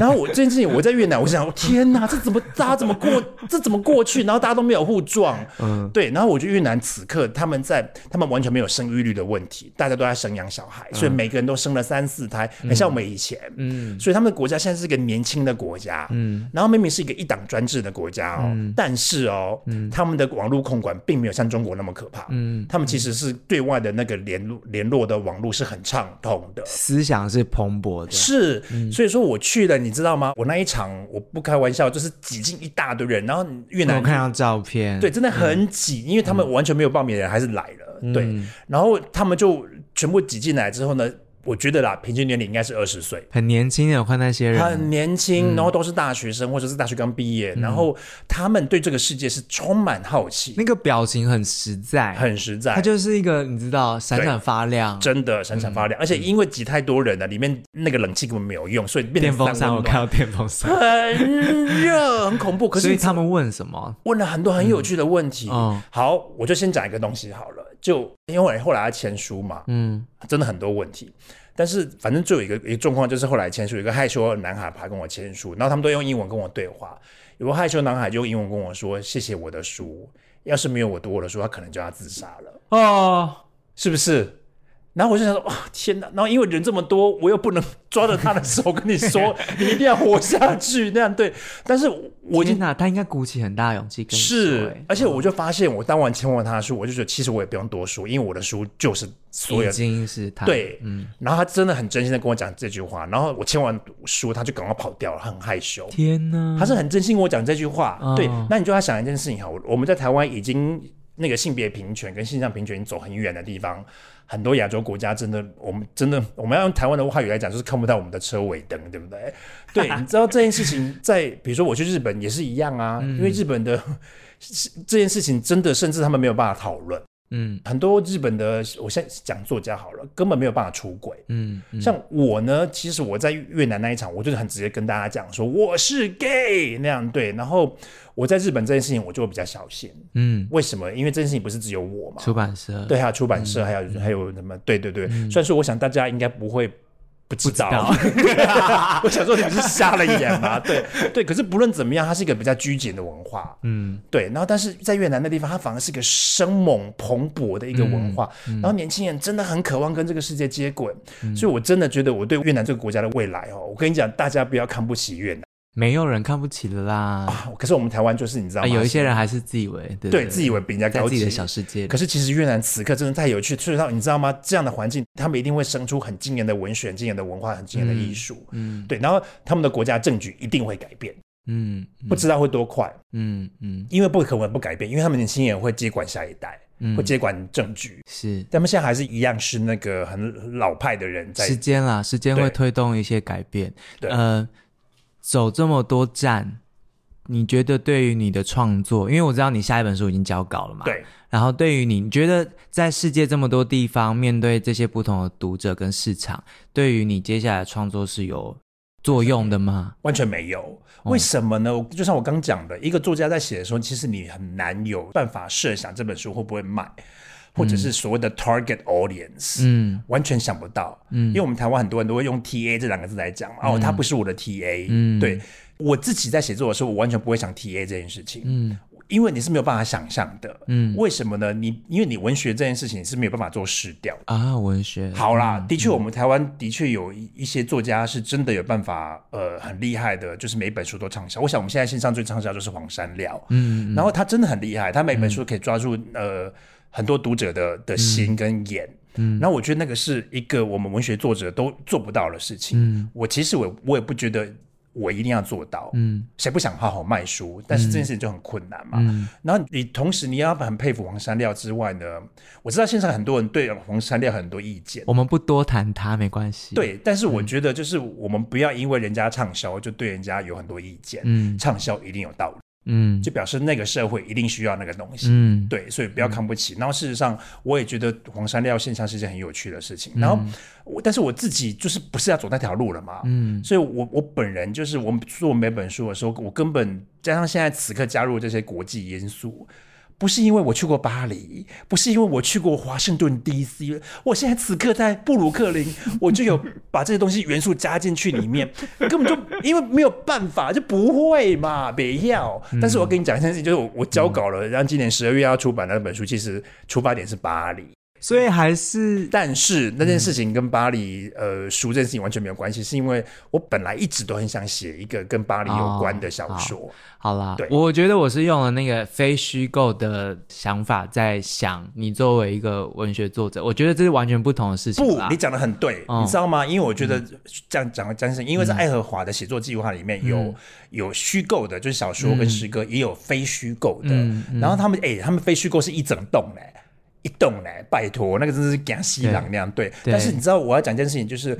[0.00, 4.24] 然后我这件事情我在越南，我想天哪，这怎么大家怎么过，这怎么过去？
[4.24, 5.38] 然后大家都没有互撞。
[5.60, 13.38] 嗯，对，然后我觉得越南此刻他们在，他们完全没有生育率的问题，大家都在生养小孩，所以每个人都生了三四胎，很像我们以前。
[13.58, 16.08] 嗯，所以他们的国家现在是一个年轻的国家。
[16.10, 19.03] 嗯，然后明明是一个一党专制的国家哦，但是。
[19.06, 30.32] 是哦，嗯，他们的网络控管并没有像中国那么可怕，嗯，他们其实是对外的那个联络联络的网络是很畅通的，思想是蓬勃的，是，嗯、所以说我去了，你知道吗？
[30.36, 38.26] 我那一场我不开玩笑，就是挤进一大堆人，然后越南我看到照片，对，真的很挤，嗯、因为他们完全没有报名的人还是来了，嗯、对，
[38.66, 41.10] 然后他们就全部挤进来之后呢。
[41.44, 43.98] 我觉得啦，平均年龄应该是二十岁，很年轻的。
[43.98, 52.74] 我看那些人很年轻，嗯、然后都是大学生或者是大学刚毕业，嗯、然后他们对这个世界是充满好奇，那个表情很实在，很实在。
[52.74, 55.98] 他就是一个你知道，闪闪发亮，真的闪闪发亮。
[55.98, 59.74] 嗯、而且因为挤太多人了，里面那个冷气根本没有用，所以电风扇。
[59.74, 62.68] 我看到电风扇很热，很恐怖。
[62.68, 63.96] 可是所以他们问什么？
[64.04, 65.48] 问了很多很有趣的问题。
[65.52, 67.73] 嗯、好，我就先讲一个东西好了。
[67.84, 71.12] 就因为后来他签书嘛，嗯，真的很多问题，
[71.54, 76.98] 但是反正就有一个一个状况，就是后来签书，有一个害羞的男孩跑来跟我签书，然后他们都用英文跟我对话，
[77.36, 80.08] 有个害羞男孩就用英文跟我说：“谢谢我的书，
[80.44, 83.36] 要是没有我读我的书，他可能就要自杀了。”哦，
[83.76, 84.34] 是不是？
[84.94, 86.08] 然后我就想说，哇、哦，天哪！
[86.14, 91.32] 然后因为人这么多，我又不能抓着他的手跟你说， 你一定要活下去那样对。
[91.64, 91.90] 但是
[92.22, 94.38] 我天哪，他应该鼓起很大勇气跟你说。
[94.38, 101.08] 是，而且我就发现，我当晚签完他的书，我就觉得其实我也不用多说，因为我的书就是所有已经是他对，嗯。
[101.18, 105.88] 然后他真的很真心的跟我讲这句话，然后我签完书，他就赶快跑掉了，很害羞。
[105.90, 107.98] 天哪，他是很真心跟我讲这句话。
[108.00, 110.80] 哦、对，那你就要想一件事情哈，我们在台湾已经
[111.16, 113.84] 那个性别平权跟性向平权已经走很远的地方。
[114.26, 119.32] 很多亚洲国家真的，我们真的，我们要用台湾的话语来讲，就是看不到我们的车尾灯，对不对？
[119.74, 123.80] 对，你知道这件事情在，比如说我去日本也是一样啊，嗯、因为日本的
[124.86, 127.00] 这件事情真的，甚至他们没有办法讨论。
[127.30, 131.16] 嗯，很多日本的，我现在讲作家好了，根本没有办法出轨。
[131.28, 137.76] 嗯，嗯，像我呢，其实我在越南那一场，我就是很直接跟大家讲说我是 gay 那样对，然后
[138.14, 139.90] 我在日本这件事情我就会比较小心。
[140.14, 140.90] 嗯，为什么？
[140.92, 144.56] 因为这件事情不是只有我嘛，出版社对，还有出版社，嗯、还有还有什么？
[144.58, 146.70] 对对对，嗯、虽然说我想大家应该不会。
[147.26, 150.60] 不知道，不知道 我想说你是瞎了眼吗？
[150.60, 154.24] 对对，可是不论怎么样，它是一个比较拘谨的文化，嗯，对。
[154.26, 158.30] 然后，但是在越南那地方，它反而是一个生猛蓬勃的一个文化。
[158.46, 165.42] 嗯嗯、然后，年轻人真的很渴望跟这个世界接轨，嗯、所以我真的觉得我对越南这个国家的未来哦，我跟你讲，大家不要看不起越南。
[165.74, 167.52] 没有人看不起的啦，啊！
[167.58, 168.68] 可是我们台湾就是你知道吗？
[168.68, 171.88] 有一些人还是自以为对，自以为比人家高级，在自己的小世界。
[171.88, 174.32] 可是其实越南此刻真的太有趣，所以你知道吗？
[174.40, 178.46] 这样的环境，他们一定会生出很惊人的文学、很惊人的文化、很惊人的艺术。
[178.52, 178.98] 嗯，对。
[178.98, 181.12] 然后他们的国家政局一定会改变。
[181.46, 182.88] 嗯，不知道会多快。
[183.12, 186.56] 嗯嗯，因为不可能不改变，因为他们年轻人会接管下一代，
[186.96, 188.00] 会接管政局。
[188.08, 191.44] 是，他们现在还是一样是那个很老派的人在。
[191.44, 193.74] 时间啦，时间会推动一些改变。
[193.98, 194.48] 对，呃。
[195.24, 196.60] 走这么多站，
[197.28, 200.84] 你觉得对于你的创作，因为我知道你下一本书已经交稿了嘛？
[200.84, 201.02] 对。
[201.30, 206.44] 然后对于你，你觉得在世界这么多地方，面对这些不同的读者跟市场，
[206.74, 208.54] 对于你接下来创作是有
[209.02, 209.94] 作用的吗？
[210.02, 210.78] 完全没有。
[211.04, 211.70] 为什么呢？
[211.72, 216.86] 哦、就像我刚讲的，一个作家在写的时候，其实你很难有办法设想这本书会不会卖。
[217.54, 225.40] 或者是所谓的 target audience，嗯，完全想不到，嗯，因为我们台湾很多人都会用 TA 这两个字来讲，哦，他不是我的 TA，嗯，对，
[225.78, 228.78] 我自己在写作的时候，我完全不会想 TA 这件事情，嗯。
[229.08, 231.52] 因为你是没有办法想象的，嗯，为什么呢？
[231.52, 235.12] 你因为你文学这件事情你是没有办法做失掉啊，文学。
[235.12, 241.38] 好啦，嗯、的确，我们台湾的确有一些作家是真的有办法，呃，很厉害的，就是每本书都畅销。
[241.42, 246.52] 我想我们现在线上最畅销就是黄山料，嗯，嗯，然后他真的很厉害，他每本书可以抓住、嗯、呃
[246.94, 252.78] 很多读者的的心跟眼，嗯，然后我觉得那个是一个我们文学作者都做不到的事情。
[252.80, 254.48] 嗯，我其实我我也不觉得。
[254.96, 257.60] 我一定要做到，嗯，谁不想好好卖书？
[257.66, 258.98] 但是这件事情就很困难嘛。
[259.00, 262.06] 嗯，然后你同时你要很佩服黄山料之外呢，
[262.62, 266.76] 我知道现在很多人对黄山料很多意见，我们不多谈他没关系。
[266.76, 272.63] 对，但是我觉得就是我们不要因为人家畅销就对人家有很多意见，嗯，畅销一定有道理。
[272.86, 276.74] 嗯，就表示那个社会一定需要那个东西，嗯，对，所以不要看不起。
[276.74, 280.12] 嗯、然后事实上，我也觉得黄山料现象是一件很有趣的事情。
[280.16, 280.38] 嗯、然后
[280.84, 289.66] 我，但是我自己就是不是要走那条路了嘛，嗯，所以我我本人就是我们做每本书的时候，我根本加上现在此刻加入这些国际因素。
[290.16, 295.86] 不是因为我去过巴黎，不是因为我去过华盛顿 DC，我现在此刻在布鲁克林，
[296.20, 296.58] 我就有
[296.90, 298.70] 把这些东西元素加进去里面，
[299.08, 302.60] 根本就因为没有办法，就不会嘛，别要。
[302.80, 307.84] 但是我跟你讲一件事情，就是我我交稿了，然后今年十二月要出版的那本书，其实出发点是巴黎。
[308.24, 316.78] 所以还是，但是那件事情跟巴黎呃书这件事情完全没有关系，是因为我本来一直都很想写一个跟巴黎有关的小说。
[316.78, 325.04] 哦、好啦，对，我觉得我是用了那个非虚构的想法在想，你作为一个文学作者，我觉得这是完全不同的事情。
[325.06, 326.64] 不，你讲的很对，哦、你知道吗？
[326.64, 327.22] 因为我觉得
[327.68, 330.54] 这样讲的真是，因为在爱荷华的写作计划里面有、嗯、
[330.88, 334.08] 有虚构的，就是小说跟诗歌，嗯、也有非虚构的。
[334.58, 336.70] 然后他们哎、欸，他们非虚构是一整栋嘞。
[337.24, 339.90] 一栋呢，拜托，那个真是给西朗那样对。
[340.04, 341.58] 对，但是你知道我要讲一件事情，就是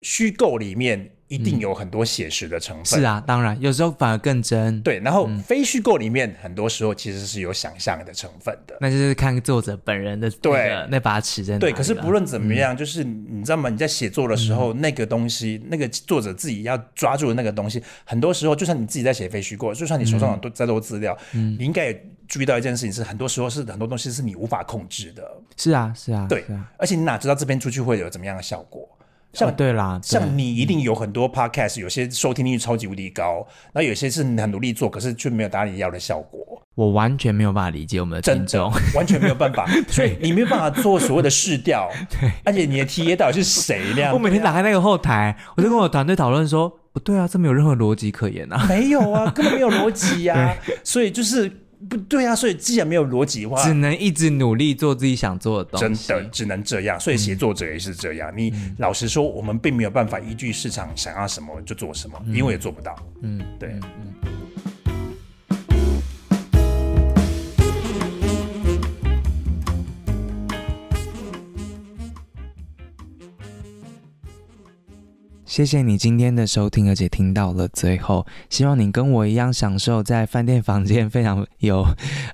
[0.00, 3.00] 虚构里面一定有很多写实的成分。
[3.00, 4.80] 是啊，当然，有时候反而更真。
[4.82, 8.76] 对，然后非虚构里面很多时候其实是有想象的成分的。
[8.80, 11.58] 那就是看作者本人的对那把尺在哪。
[11.58, 13.68] 对，可是不论怎么样，就是你知道吗？
[13.68, 22.06] 你在写作的时候，那个东西，那个作者自己要抓住的那个东西，很多时候就算你自己在写非虚构，就算你手上有多再多资料，你应该也。
[22.28, 25.22] 注意到一件事情是，很多时候是很多东西是你无法控制的。
[25.56, 28.88] 是啊，是啊，对，啊、而且你哪知道这边出去会有怎么样的效果？
[29.32, 36.62] 像、哦、对啦，对像你一定有很多 podcast，有些收听率超级无敌高，那有些是你很努力做，可是却没有达到你要的效果。
[36.74, 41.90] 我完全没有办法理解我们的听众，完全没有办法， 所以你没有办法做所谓的试调。
[42.10, 44.12] 对，而且你的 TA 到底是谁那样？
[44.12, 51.50] 我每天打开那个后台，我就跟我团队讨论说，不对啊，这没有任何逻辑可言啊，没有啊，根本没有逻辑呀， 对所以就是。
[51.88, 56.08] 不对啊，所以既然没有逻辑的话，只能一直努力做自己想做的东西。
[56.08, 58.30] 真的只能这样，所以写作者也是这样。
[58.32, 62.94] 嗯、你老实说，我们并没有办法依据市场想要什么就做什么，嗯、因为也做不到。
[63.22, 63.70] 嗯，对。
[63.70, 64.14] 嗯
[75.52, 78.26] 谢谢你今天的收听，而且听到了最后。
[78.48, 81.84] 希望你跟我一样享受在饭店房间非常有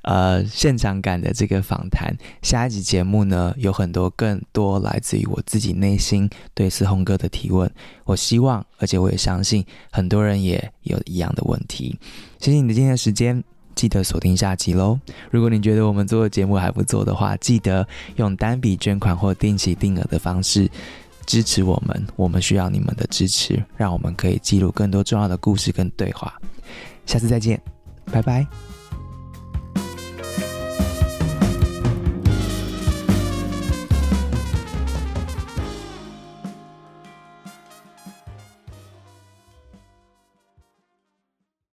[0.03, 2.17] 呃现场感的这个访谈。
[2.43, 7.69] 下一集节目呢，有很多更多来自于我自己内心对思宏哥的提问。
[8.05, 11.99] 我希望，而且我也相信，很多人也有一样的问题。
[12.39, 13.43] 谢谢你的今天的时间，
[13.75, 14.97] 记得锁定下集喽。
[15.33, 20.71] 如果你觉得我们做的节目还不错的话，记得用单笔捐款或定期定额的方式。
[21.29, 26.41] 支持我们，我们需要你们的支持，让我们可以记录更多重要的故事跟对话。
[27.05, 27.61] 下次再见，
[28.11, 28.47] 拜拜。